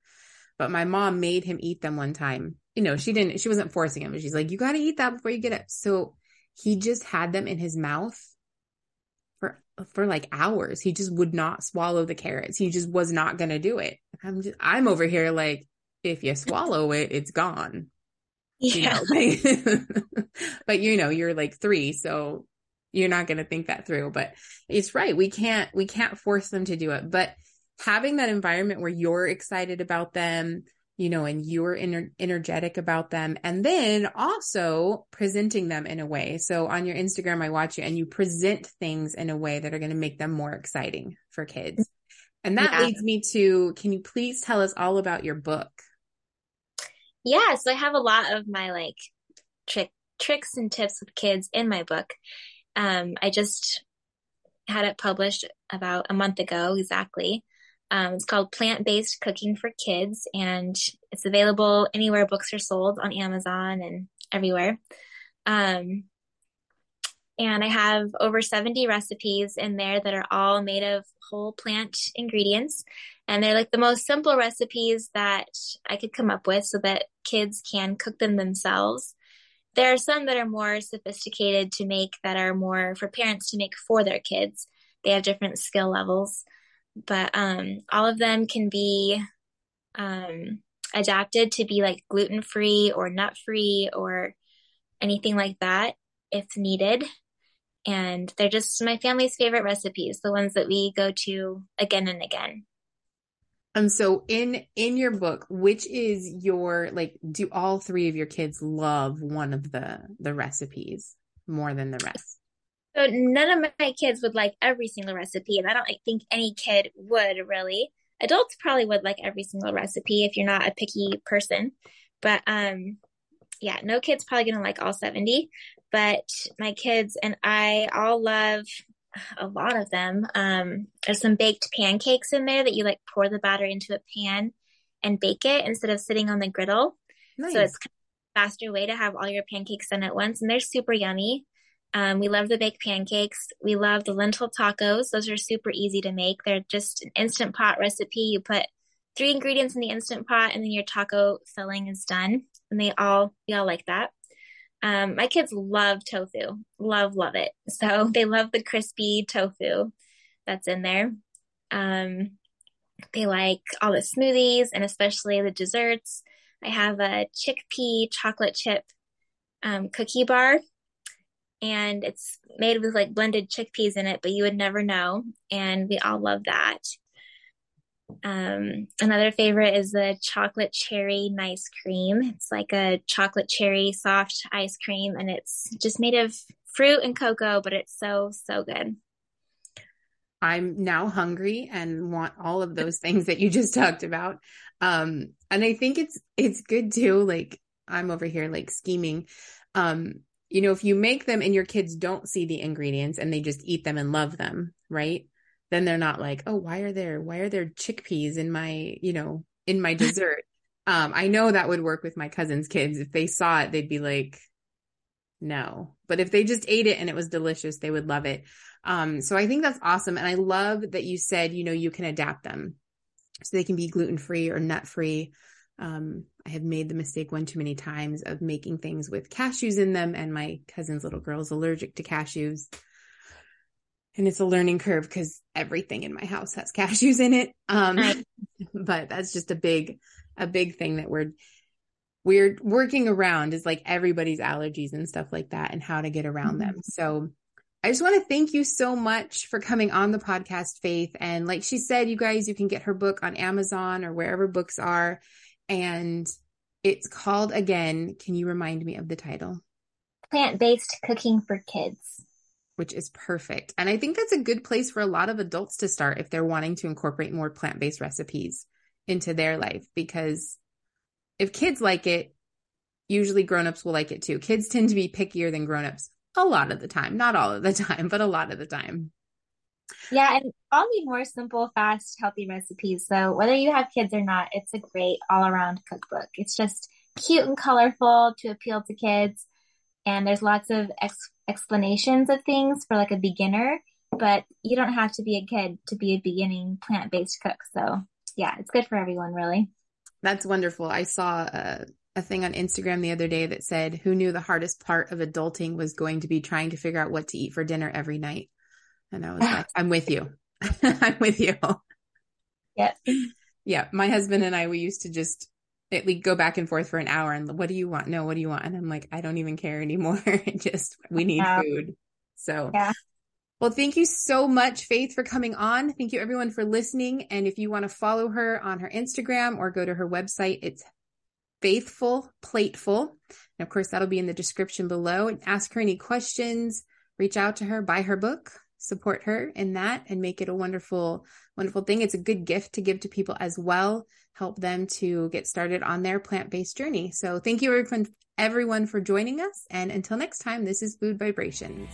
But 0.57 0.69
my 0.69 0.83
mom 0.83 1.21
made 1.21 1.45
him 1.45 1.59
eat 1.61 1.81
them 1.81 1.95
one 1.95 2.11
time. 2.11 2.55
You 2.75 2.83
know, 2.83 2.97
she 2.97 3.13
didn't, 3.13 3.39
she 3.39 3.47
wasn't 3.47 3.71
forcing 3.71 4.03
him, 4.03 4.11
but 4.11 4.21
she's 4.21 4.35
like, 4.35 4.51
you 4.51 4.57
got 4.57 4.73
to 4.73 4.77
eat 4.77 4.97
that 4.97 5.13
before 5.13 5.31
you 5.31 5.37
get 5.37 5.53
up." 5.53 5.63
So 5.67 6.15
he 6.61 6.75
just 6.75 7.05
had 7.05 7.31
them 7.31 7.47
in 7.47 7.57
his 7.57 7.77
mouth 7.77 8.19
for, 9.39 9.61
for 9.93 10.05
like 10.05 10.27
hours. 10.31 10.81
He 10.81 10.93
just 10.93 11.13
would 11.13 11.33
not 11.33 11.63
swallow 11.63 12.05
the 12.05 12.15
carrots. 12.15 12.57
He 12.57 12.69
just 12.69 12.89
was 12.89 13.11
not 13.11 13.37
going 13.37 13.49
to 13.49 13.59
do 13.59 13.79
it. 13.79 13.97
I'm 14.23 14.41
just, 14.41 14.55
I'm 14.59 14.87
over 14.87 15.05
here 15.05 15.31
like, 15.31 15.67
if 16.03 16.23
you 16.23 16.35
swallow 16.35 16.91
it, 16.91 17.09
it's 17.11 17.31
gone. 17.31 17.87
Yeah. 18.59 18.99
You 19.11 19.45
know? 19.65 19.85
but 20.67 20.79
you 20.79 20.97
know, 20.97 21.09
you're 21.09 21.33
like 21.33 21.59
three, 21.59 21.93
so 21.93 22.45
you're 22.91 23.09
not 23.09 23.27
going 23.27 23.37
to 23.37 23.43
think 23.43 23.67
that 23.67 23.85
through. 23.85 24.11
But 24.11 24.33
it's 24.67 24.95
right. 24.95 25.15
We 25.15 25.29
can't, 25.29 25.69
we 25.73 25.85
can't 25.85 26.17
force 26.17 26.49
them 26.49 26.65
to 26.65 26.75
do 26.75 26.91
it. 26.91 27.09
But 27.09 27.33
having 27.83 28.17
that 28.17 28.29
environment 28.29 28.81
where 28.81 28.89
you're 28.89 29.27
excited 29.27 29.81
about 29.81 30.13
them, 30.13 30.63
you 30.99 31.09
know, 31.09 31.23
and 31.23 31.45
you're 31.45 31.77
ener- 31.77 32.11
energetic 32.19 32.77
about 32.77 33.09
them, 33.09 33.37
and 33.41 33.63
then 33.63 34.09
also 34.15 35.05
presenting 35.11 35.69
them 35.69 35.85
in 35.85 36.01
a 36.01 36.05
way. 36.05 36.37
So 36.37 36.67
on 36.67 36.85
your 36.85 36.97
Instagram, 36.97 37.41
I 37.41 37.49
watch 37.49 37.77
you 37.77 37.85
and 37.85 37.97
you 37.97 38.05
present 38.05 38.67
things 38.81 39.15
in 39.15 39.29
a 39.29 39.37
way 39.37 39.59
that 39.59 39.73
are 39.73 39.79
going 39.79 39.91
to 39.91 39.95
make 39.95 40.19
them 40.19 40.31
more 40.31 40.51
exciting 40.51 41.15
for 41.29 41.45
kids. 41.45 41.87
And 42.43 42.57
that 42.57 42.71
yeah. 42.71 42.85
leads 42.85 43.01
me 43.01 43.21
to 43.31 43.73
can 43.77 43.93
you 43.93 44.01
please 44.01 44.41
tell 44.41 44.61
us 44.61 44.73
all 44.75 44.97
about 44.97 45.23
your 45.23 45.35
book? 45.35 45.69
Yeah, 47.23 47.55
so 47.55 47.71
I 47.71 47.75
have 47.75 47.93
a 47.93 47.99
lot 47.99 48.33
of 48.33 48.45
my 48.45 48.73
like 48.73 48.95
trick 49.67 49.91
tricks 50.19 50.57
and 50.57 50.69
tips 50.69 50.99
with 50.99 51.15
kids 51.15 51.49
in 51.53 51.69
my 51.69 51.83
book. 51.83 52.13
Um, 52.75 53.13
I 53.21 53.29
just 53.29 53.85
had 54.67 54.83
it 54.83 54.97
published 54.97 55.45
about 55.71 56.07
a 56.09 56.13
month 56.13 56.39
ago 56.39 56.75
exactly. 56.75 57.45
Um, 57.91 58.13
it's 58.13 58.25
called 58.25 58.51
Plant 58.51 58.85
Based 58.85 59.19
Cooking 59.21 59.55
for 59.55 59.71
Kids, 59.83 60.27
and 60.33 60.75
it's 61.11 61.25
available 61.25 61.87
anywhere 61.93 62.27
books 62.27 62.53
are 62.53 62.59
sold 62.59 62.99
on 63.01 63.13
Amazon 63.13 63.81
and 63.81 64.07
everywhere. 64.31 64.79
Um, 65.45 66.03
and 67.39 67.63
I 67.63 67.67
have 67.67 68.09
over 68.19 68.41
70 68.41 68.85
recipes 68.85 69.55
in 69.57 69.77
there 69.77 70.01
that 70.01 70.13
are 70.13 70.25
all 70.29 70.61
made 70.61 70.83
of 70.83 71.05
whole 71.29 71.53
plant 71.53 71.97
ingredients. 72.15 72.83
And 73.29 73.41
they're 73.41 73.53
like 73.53 73.71
the 73.71 73.77
most 73.77 74.05
simple 74.05 74.35
recipes 74.35 75.09
that 75.13 75.47
I 75.89 75.95
could 75.95 76.11
come 76.11 76.29
up 76.29 76.47
with 76.47 76.65
so 76.65 76.79
that 76.83 77.05
kids 77.23 77.61
can 77.71 77.95
cook 77.95 78.19
them 78.19 78.35
themselves. 78.35 79.15
There 79.75 79.93
are 79.93 79.97
some 79.97 80.25
that 80.25 80.35
are 80.35 80.49
more 80.49 80.81
sophisticated 80.81 81.71
to 81.73 81.85
make 81.85 82.15
that 82.23 82.35
are 82.35 82.53
more 82.53 82.95
for 82.95 83.07
parents 83.07 83.51
to 83.51 83.57
make 83.57 83.75
for 83.87 84.03
their 84.03 84.19
kids. 84.19 84.67
They 85.05 85.11
have 85.11 85.23
different 85.23 85.59
skill 85.59 85.89
levels, 85.89 86.43
but 86.95 87.31
um, 87.33 87.79
all 87.91 88.05
of 88.05 88.17
them 88.17 88.47
can 88.47 88.69
be 88.69 89.21
um, 89.95 90.59
adapted 90.93 91.51
to 91.53 91.65
be 91.65 91.81
like 91.81 92.03
gluten 92.09 92.41
free 92.41 92.91
or 92.95 93.09
nut 93.09 93.37
free 93.45 93.89
or 93.93 94.33
anything 95.01 95.35
like 95.35 95.57
that 95.59 95.95
if 96.31 96.45
needed. 96.57 97.03
And 97.87 98.31
they're 98.37 98.49
just 98.49 98.83
my 98.83 98.97
family's 98.97 99.35
favorite 99.35 99.63
recipes 99.63 100.19
the 100.21 100.31
ones 100.31 100.53
that 100.53 100.67
we 100.67 100.93
go 100.95 101.11
to 101.25 101.63
again 101.79 102.07
and 102.07 102.21
again. 102.21 102.65
And 103.75 103.91
so 103.91 104.23
in 104.27 104.65
in 104.75 104.97
your 104.97 105.11
book 105.11 105.45
which 105.49 105.87
is 105.87 106.43
your 106.43 106.89
like 106.91 107.17
do 107.31 107.47
all 107.51 107.79
three 107.79 108.09
of 108.09 108.15
your 108.15 108.25
kids 108.25 108.61
love 108.61 109.21
one 109.21 109.53
of 109.53 109.71
the 109.71 109.99
the 110.19 110.33
recipes 110.33 111.15
more 111.47 111.73
than 111.73 111.91
the 111.91 112.03
rest 112.03 112.38
so 112.95 113.07
none 113.09 113.49
of 113.49 113.71
my 113.79 113.91
kids 113.93 114.21
would 114.21 114.35
like 114.35 114.53
every 114.61 114.87
single 114.87 115.15
recipe 115.15 115.57
and 115.57 115.67
i 115.67 115.73
don't 115.73 115.87
think 116.05 116.23
any 116.31 116.53
kid 116.53 116.89
would 116.95 117.37
really 117.47 117.91
adults 118.21 118.55
probably 118.59 118.85
would 118.85 119.03
like 119.03 119.17
every 119.23 119.43
single 119.43 119.73
recipe 119.73 120.23
if 120.23 120.35
you're 120.35 120.45
not 120.45 120.67
a 120.67 120.73
picky 120.75 121.21
person 121.25 121.71
but 122.21 122.41
um 122.47 122.97
yeah 123.61 123.77
no 123.83 123.99
kid's 123.99 124.25
probably 124.25 124.49
gonna 124.49 124.63
like 124.63 124.81
all 124.81 124.93
70 124.93 125.49
but 125.91 126.29
my 126.59 126.73
kids 126.73 127.17
and 127.21 127.37
I 127.43 127.87
all 127.93 128.21
love 128.21 128.65
a 129.37 129.47
lot 129.47 129.75
of 129.75 129.89
them. 129.89 130.27
Um, 130.35 130.87
there's 131.05 131.21
some 131.21 131.35
baked 131.35 131.69
pancakes 131.75 132.33
in 132.33 132.45
there 132.45 132.63
that 132.63 132.73
you 132.73 132.83
like 132.83 132.99
pour 133.13 133.29
the 133.29 133.39
batter 133.39 133.65
into 133.65 133.95
a 133.95 134.01
pan 134.15 134.53
and 135.03 135.19
bake 135.19 135.45
it 135.45 135.65
instead 135.65 135.89
of 135.89 135.99
sitting 135.99 136.29
on 136.29 136.39
the 136.39 136.49
griddle. 136.49 136.97
Nice. 137.37 137.53
So 137.53 137.59
it's 137.61 137.77
kind 137.77 137.91
of 137.91 138.35
a 138.35 138.39
faster 138.39 138.71
way 138.71 138.85
to 138.85 138.95
have 138.95 139.15
all 139.15 139.27
your 139.27 139.43
pancakes 139.51 139.89
done 139.89 140.03
at 140.03 140.15
once, 140.15 140.41
and 140.41 140.49
they're 140.49 140.59
super 140.59 140.93
yummy. 140.93 141.45
Um, 141.93 142.19
we 142.19 142.27
love 142.27 142.49
the 142.49 142.57
baked 142.57 142.81
pancakes. 142.83 143.47
We 143.63 143.75
love 143.75 144.03
the 144.03 144.13
lentil 144.13 144.49
tacos. 144.49 145.09
Those 145.09 145.29
are 145.29 145.37
super 145.37 145.71
easy 145.73 146.01
to 146.01 146.11
make. 146.11 146.43
They're 146.43 146.65
just 146.69 147.03
an 147.03 147.11
instant 147.15 147.55
pot 147.55 147.79
recipe. 147.79 148.21
You 148.21 148.39
put 148.41 148.67
three 149.15 149.31
ingredients 149.31 149.75
in 149.75 149.81
the 149.81 149.89
instant 149.89 150.27
pot, 150.27 150.51
and 150.53 150.63
then 150.63 150.71
your 150.71 150.83
taco 150.83 151.39
filling 151.55 151.87
is 151.87 152.05
done. 152.05 152.43
And 152.69 152.79
they 152.79 152.93
all 152.97 153.33
we 153.47 153.55
all 153.55 153.65
like 153.65 153.85
that. 153.85 154.11
Um, 154.81 155.15
my 155.15 155.27
kids 155.27 155.51
love 155.51 156.05
tofu, 156.05 156.59
love, 156.77 157.15
love 157.15 157.35
it. 157.35 157.51
So 157.69 158.09
they 158.13 158.25
love 158.25 158.51
the 158.51 158.63
crispy 158.63 159.25
tofu 159.27 159.91
that's 160.45 160.67
in 160.67 160.81
there. 160.81 161.13
Um, 161.71 162.31
they 163.13 163.25
like 163.25 163.61
all 163.81 163.91
the 163.91 163.99
smoothies 163.99 164.69
and 164.73 164.83
especially 164.83 165.41
the 165.41 165.51
desserts. 165.51 166.23
I 166.63 166.69
have 166.69 166.99
a 166.99 167.27
chickpea 167.33 168.11
chocolate 168.11 168.55
chip 168.55 168.83
um, 169.63 169.89
cookie 169.89 170.23
bar, 170.23 170.59
and 171.61 172.03
it's 172.03 172.39
made 172.57 172.81
with 172.81 172.95
like 172.95 173.13
blended 173.13 173.49
chickpeas 173.49 173.97
in 173.97 174.07
it, 174.07 174.21
but 174.21 174.31
you 174.31 174.43
would 174.43 174.57
never 174.57 174.83
know. 174.83 175.23
And 175.51 175.87
we 175.89 175.99
all 175.99 176.19
love 176.19 176.41
that. 176.45 176.79
Um, 178.23 178.87
another 179.01 179.31
favorite 179.31 179.75
is 179.75 179.91
the 179.91 180.17
chocolate 180.21 180.73
cherry 180.73 181.29
nice 181.29 181.69
cream. 181.83 182.21
It's 182.23 182.47
like 182.51 182.73
a 182.73 183.01
chocolate 183.07 183.49
cherry 183.49 183.91
soft 183.91 184.41
ice 184.51 184.77
cream, 184.77 185.15
and 185.15 185.29
it's 185.29 185.69
just 185.81 185.99
made 185.99 186.15
of 186.15 186.35
fruit 186.73 187.01
and 187.03 187.17
cocoa, 187.17 187.61
but 187.61 187.73
it's 187.73 187.97
so, 187.97 188.31
so 188.31 188.63
good. 188.63 188.95
I'm 190.41 190.83
now 190.83 191.07
hungry 191.07 191.69
and 191.71 192.11
want 192.11 192.33
all 192.41 192.61
of 192.61 192.75
those 192.75 192.99
things 192.99 193.25
that 193.25 193.39
you 193.39 193.49
just 193.49 193.73
talked 193.73 194.03
about. 194.03 194.37
Um, 194.81 195.33
and 195.51 195.63
I 195.63 195.73
think 195.73 195.97
it's 195.97 196.19
it's 196.37 196.61
good 196.61 196.93
too. 196.93 197.23
Like 197.23 197.59
I'm 197.87 198.11
over 198.11 198.25
here 198.25 198.49
like 198.49 198.71
scheming. 198.71 199.27
Um, 199.75 200.21
you 200.49 200.61
know, 200.61 200.71
if 200.71 200.83
you 200.83 200.95
make 200.95 201.25
them 201.25 201.41
and 201.41 201.53
your 201.53 201.65
kids 201.65 201.95
don't 201.95 202.27
see 202.27 202.45
the 202.45 202.61
ingredients 202.61 203.19
and 203.19 203.31
they 203.31 203.41
just 203.41 203.61
eat 203.63 203.83
them 203.83 203.97
and 203.97 204.11
love 204.11 204.37
them, 204.37 204.73
right? 204.89 205.25
then 205.71 205.85
they're 205.85 205.97
not 205.97 206.19
like, 206.19 206.43
oh, 206.47 206.55
why 206.55 206.79
are 206.79 206.91
there 206.91 207.21
why 207.21 207.37
are 207.37 207.49
there 207.49 207.65
chickpeas 207.65 208.37
in 208.37 208.51
my, 208.51 208.95
you 209.01 209.13
know, 209.13 209.43
in 209.67 209.81
my 209.81 209.93
dessert. 209.95 210.43
um, 210.87 211.13
I 211.15 211.27
know 211.27 211.51
that 211.51 211.69
would 211.69 211.81
work 211.81 212.03
with 212.03 212.17
my 212.17 212.29
cousin's 212.29 212.67
kids. 212.67 212.99
If 212.99 213.11
they 213.11 213.27
saw 213.27 213.61
it, 213.61 213.71
they'd 213.71 213.89
be 213.89 213.99
like, 213.99 214.39
no. 215.41 215.95
But 216.07 216.19
if 216.19 216.31
they 216.31 216.43
just 216.43 216.65
ate 216.67 216.87
it 216.87 216.99
and 216.99 217.09
it 217.09 217.15
was 217.15 217.29
delicious, 217.29 217.77
they 217.77 217.91
would 217.91 218.07
love 218.07 218.25
it. 218.25 218.43
Um, 218.83 219.21
so 219.21 219.37
I 219.37 219.47
think 219.47 219.61
that's 219.61 219.79
awesome. 219.81 220.17
And 220.17 220.27
I 220.27 220.35
love 220.35 220.91
that 220.91 221.03
you 221.03 221.17
said, 221.17 221.53
you 221.53 221.63
know, 221.63 221.71
you 221.71 221.91
can 221.91 222.05
adapt 222.05 222.43
them 222.43 222.75
so 223.43 223.55
they 223.55 223.63
can 223.63 223.75
be 223.75 223.87
gluten 223.87 224.17
free 224.17 224.49
or 224.49 224.59
nut 224.59 224.87
free. 224.87 225.33
Um, 225.79 226.25
I 226.45 226.49
have 226.49 226.63
made 226.63 226.89
the 226.89 226.95
mistake 226.95 227.31
one 227.31 227.45
too 227.45 227.57
many 227.57 227.75
times 227.75 228.21
of 228.21 228.41
making 228.41 228.79
things 228.79 229.09
with 229.09 229.29
cashews 229.29 229.77
in 229.77 229.93
them, 229.93 230.13
and 230.15 230.33
my 230.33 230.59
cousin's 230.67 231.03
little 231.03 231.19
girl 231.19 231.39
is 231.39 231.51
allergic 231.51 231.95
to 231.95 232.03
cashews. 232.03 232.67
And 234.17 234.27
it's 234.27 234.41
a 234.41 234.45
learning 234.45 234.79
curve 234.79 235.03
because 235.03 235.41
everything 235.55 236.03
in 236.03 236.13
my 236.13 236.25
house 236.25 236.55
has 236.55 236.71
cashews 236.75 237.19
in 237.19 237.33
it. 237.33 237.51
Um, 237.69 237.99
but 238.73 239.09
that's 239.09 239.31
just 239.31 239.51
a 239.51 239.55
big, 239.55 239.99
a 240.37 240.47
big 240.47 240.77
thing 240.77 240.97
that 240.97 241.09
we're 241.09 241.31
we're 242.25 242.57
working 242.61 243.07
around 243.07 243.53
is 243.53 243.65
like 243.65 243.81
everybody's 243.85 244.41
allergies 244.41 244.93
and 244.93 245.07
stuff 245.07 245.27
like 245.31 245.51
that 245.51 245.71
and 245.71 245.81
how 245.81 246.01
to 246.01 246.09
get 246.09 246.25
around 246.25 246.59
mm-hmm. 246.59 246.71
them. 246.71 246.81
So 246.83 247.29
I 247.83 247.89
just 247.89 248.01
want 248.01 248.15
to 248.15 248.27
thank 248.27 248.53
you 248.53 248.65
so 248.65 248.95
much 248.95 249.47
for 249.47 249.59
coming 249.59 249.91
on 249.91 250.11
the 250.11 250.19
podcast, 250.19 250.79
Faith. 250.81 251.15
And 251.19 251.47
like 251.47 251.63
she 251.63 251.77
said, 251.77 252.09
you 252.09 252.17
guys, 252.17 252.47
you 252.47 252.55
can 252.55 252.67
get 252.67 252.83
her 252.83 252.93
book 252.93 253.23
on 253.23 253.37
Amazon 253.37 254.03
or 254.03 254.11
wherever 254.11 254.47
books 254.47 254.79
are. 254.79 255.21
And 255.69 256.27
it's 256.83 257.07
called 257.07 257.51
again, 257.51 258.15
can 258.19 258.35
you 258.35 258.47
remind 258.47 258.83
me 258.83 258.95
of 258.95 259.07
the 259.07 259.15
title? 259.15 259.59
Plant 260.31 260.59
based 260.59 260.97
cooking 261.05 261.41
for 261.41 261.63
kids. 261.65 262.23
Which 262.75 262.93
is 262.93 263.09
perfect. 263.09 263.73
And 263.77 263.89
I 263.89 263.97
think 263.97 264.17
that's 264.17 264.31
a 264.31 264.43
good 264.43 264.63
place 264.63 264.91
for 264.91 265.01
a 265.01 265.05
lot 265.05 265.29
of 265.29 265.39
adults 265.39 265.77
to 265.77 265.87
start 265.87 266.19
if 266.19 266.29
they're 266.29 266.45
wanting 266.45 266.75
to 266.77 266.87
incorporate 266.87 267.33
more 267.33 267.49
plant 267.49 267.79
based 267.79 268.01
recipes 268.01 268.65
into 269.07 269.33
their 269.33 269.57
life. 269.57 269.85
Because 269.95 270.57
if 271.37 271.53
kids 271.53 271.81
like 271.81 272.07
it, 272.07 272.35
usually 273.07 273.43
grown-ups 273.43 273.83
will 273.83 273.93
like 273.93 274.11
it 274.11 274.21
too. 274.21 274.39
Kids 274.39 274.67
tend 274.67 274.89
to 274.89 274.95
be 274.95 275.09
pickier 275.09 275.51
than 275.51 275.65
grown-ups 275.65 276.09
a 276.37 276.45
lot 276.45 276.71
of 276.71 276.79
the 276.79 276.87
time, 276.87 277.17
not 277.17 277.35
all 277.35 277.51
of 277.51 277.63
the 277.63 277.73
time, 277.85 278.07
but 278.07 278.21
a 278.21 278.25
lot 278.25 278.51
of 278.51 278.59
the 278.59 278.65
time. 278.65 279.11
Yeah, 280.11 280.37
and 280.37 280.53
I'll 280.71 280.89
need 280.89 281.05
more 281.05 281.25
simple, 281.25 281.71
fast, 281.75 282.17
healthy 282.19 282.47
recipes. 282.47 283.07
So 283.07 283.33
whether 283.35 283.53
you 283.53 283.71
have 283.71 283.91
kids 283.93 284.13
or 284.13 284.21
not, 284.21 284.49
it's 284.51 284.73
a 284.73 284.79
great 284.79 285.17
all-around 285.29 285.81
cookbook. 285.89 286.29
It's 286.35 286.55
just 286.55 286.89
cute 287.15 287.45
and 287.45 287.57
colorful 287.57 288.35
to 288.39 288.49
appeal 288.49 288.81
to 288.83 288.93
kids, 288.93 289.45
and 290.05 290.25
there's 290.25 290.41
lots 290.41 290.69
of 290.69 290.91
ex- 291.01 291.31
explanations 291.47 292.29
of 292.29 292.43
things 292.43 292.85
for 292.87 292.97
like 292.97 293.11
a 293.11 293.17
beginner. 293.17 293.79
But 294.11 294.43
you 294.63 294.75
don't 294.75 294.93
have 294.93 295.11
to 295.13 295.23
be 295.23 295.37
a 295.37 295.45
kid 295.45 295.77
to 295.87 295.95
be 295.95 296.13
a 296.13 296.21
beginning 296.21 296.79
plant-based 296.85 297.39
cook. 297.41 297.57
So 297.73 298.01
yeah, 298.35 298.55
it's 298.57 298.71
good 298.71 298.87
for 298.87 298.97
everyone, 298.97 299.33
really. 299.33 299.69
That's 300.23 300.45
wonderful. 300.45 300.87
I 300.87 301.03
saw 301.03 301.43
a, 301.43 301.85
a 302.15 302.21
thing 302.21 302.43
on 302.43 302.53
Instagram 302.53 303.01
the 303.01 303.11
other 303.11 303.27
day 303.27 303.45
that 303.45 303.63
said, 303.63 303.95
"Who 304.03 304.15
knew 304.15 304.31
the 304.31 304.39
hardest 304.39 304.83
part 304.83 305.11
of 305.11 305.19
adulting 305.19 305.75
was 305.75 305.93
going 305.93 306.21
to 306.21 306.27
be 306.27 306.41
trying 306.41 306.71
to 306.71 306.77
figure 306.77 306.99
out 306.99 307.11
what 307.11 307.29
to 307.29 307.37
eat 307.37 307.53
for 307.53 307.63
dinner 307.63 307.89
every 307.93 308.17
night?" 308.17 308.49
And 309.11 309.25
I 309.25 309.31
was 309.31 309.41
like, 309.41 309.67
"I'm 309.75 309.89
with 309.89 310.09
you. 310.09 310.29
I'm 310.83 311.17
with 311.19 311.39
you." 311.39 311.57
Yeah. 312.75 312.93
Yeah. 313.65 313.87
My 313.91 314.07
husband 314.07 314.43
and 314.43 314.55
I, 314.55 314.67
we 314.67 314.79
used 314.79 315.01
to 315.01 315.11
just 315.11 315.49
at 315.91 316.05
least 316.05 316.23
go 316.23 316.35
back 316.35 316.57
and 316.57 316.69
forth 316.69 316.89
for 316.89 316.99
an 316.99 317.07
hour 317.07 317.33
and 317.33 317.57
what 317.57 317.67
do 317.67 317.75
you 317.75 317.89
want? 317.89 318.07
No, 318.07 318.23
what 318.25 318.35
do 318.35 318.41
you 318.41 318.49
want? 318.49 318.63
And 318.63 318.75
I'm 318.75 318.89
like, 318.89 319.07
I 319.11 319.21
don't 319.21 319.37
even 319.37 319.57
care 319.57 319.81
anymore. 319.81 320.21
just 320.57 320.97
we 321.09 321.23
need 321.23 321.37
yeah. 321.37 321.61
food. 321.61 321.95
So 322.35 322.71
yeah. 322.73 322.93
Well, 323.59 323.71
thank 323.71 323.97
you 323.97 324.05
so 324.05 324.47
much, 324.47 324.85
Faith, 324.85 325.13
for 325.13 325.23
coming 325.23 325.53
on. 325.53 325.91
Thank 325.91 326.13
you 326.13 326.21
everyone 326.21 326.51
for 326.51 326.63
listening. 326.63 327.23
And 327.23 327.45
if 327.45 327.57
you 327.57 327.69
want 327.69 327.83
to 327.83 327.89
follow 327.89 328.29
her 328.29 328.63
on 328.63 328.79
her 328.79 328.89
Instagram 328.89 329.57
or 329.57 329.69
go 329.69 329.83
to 329.83 329.93
her 329.93 330.07
website, 330.07 330.59
it's 330.61 330.81
Faithful 331.61 332.31
Plateful. 332.41 333.17
And 333.57 333.67
of 333.67 333.69
course, 333.69 333.89
that'll 333.89 334.07
be 334.07 334.19
in 334.19 334.27
the 334.27 334.33
description 334.33 334.87
below. 334.87 335.27
And 335.27 335.41
ask 335.45 335.73
her 335.73 335.81
any 335.81 335.97
questions, 335.97 336.85
reach 337.17 337.35
out 337.35 337.57
to 337.57 337.65
her, 337.65 337.81
buy 337.81 338.03
her 338.03 338.15
book, 338.15 338.51
support 338.79 339.23
her 339.25 339.51
in 339.55 339.73
that, 339.73 340.05
and 340.09 340.21
make 340.21 340.41
it 340.41 340.49
a 340.49 340.55
wonderful, 340.55 341.25
wonderful 341.55 341.83
thing. 341.83 342.01
It's 342.01 342.15
a 342.15 342.17
good 342.17 342.45
gift 342.45 342.73
to 342.73 342.81
give 342.81 343.01
to 343.01 343.07
people 343.07 343.37
as 343.39 343.59
well, 343.59 344.07
help 344.33 344.59
them 344.59 344.87
to 344.87 345.29
get 345.29 345.47
started 345.47 345.83
on 345.83 346.01
their 346.01 346.19
plant 346.19 346.49
based 346.49 346.77
journey. 346.77 347.11
So 347.11 347.39
thank 347.39 347.61
you 347.61 347.77
everyone, 347.77 348.07
everyone 348.37 348.87
for 348.87 348.99
joining 348.99 349.39
us. 349.41 349.65
And 349.69 349.91
until 349.91 350.17
next 350.17 350.39
time, 350.39 350.65
this 350.65 350.81
is 350.81 350.95
Food 350.95 351.19
Vibrations. 351.19 351.89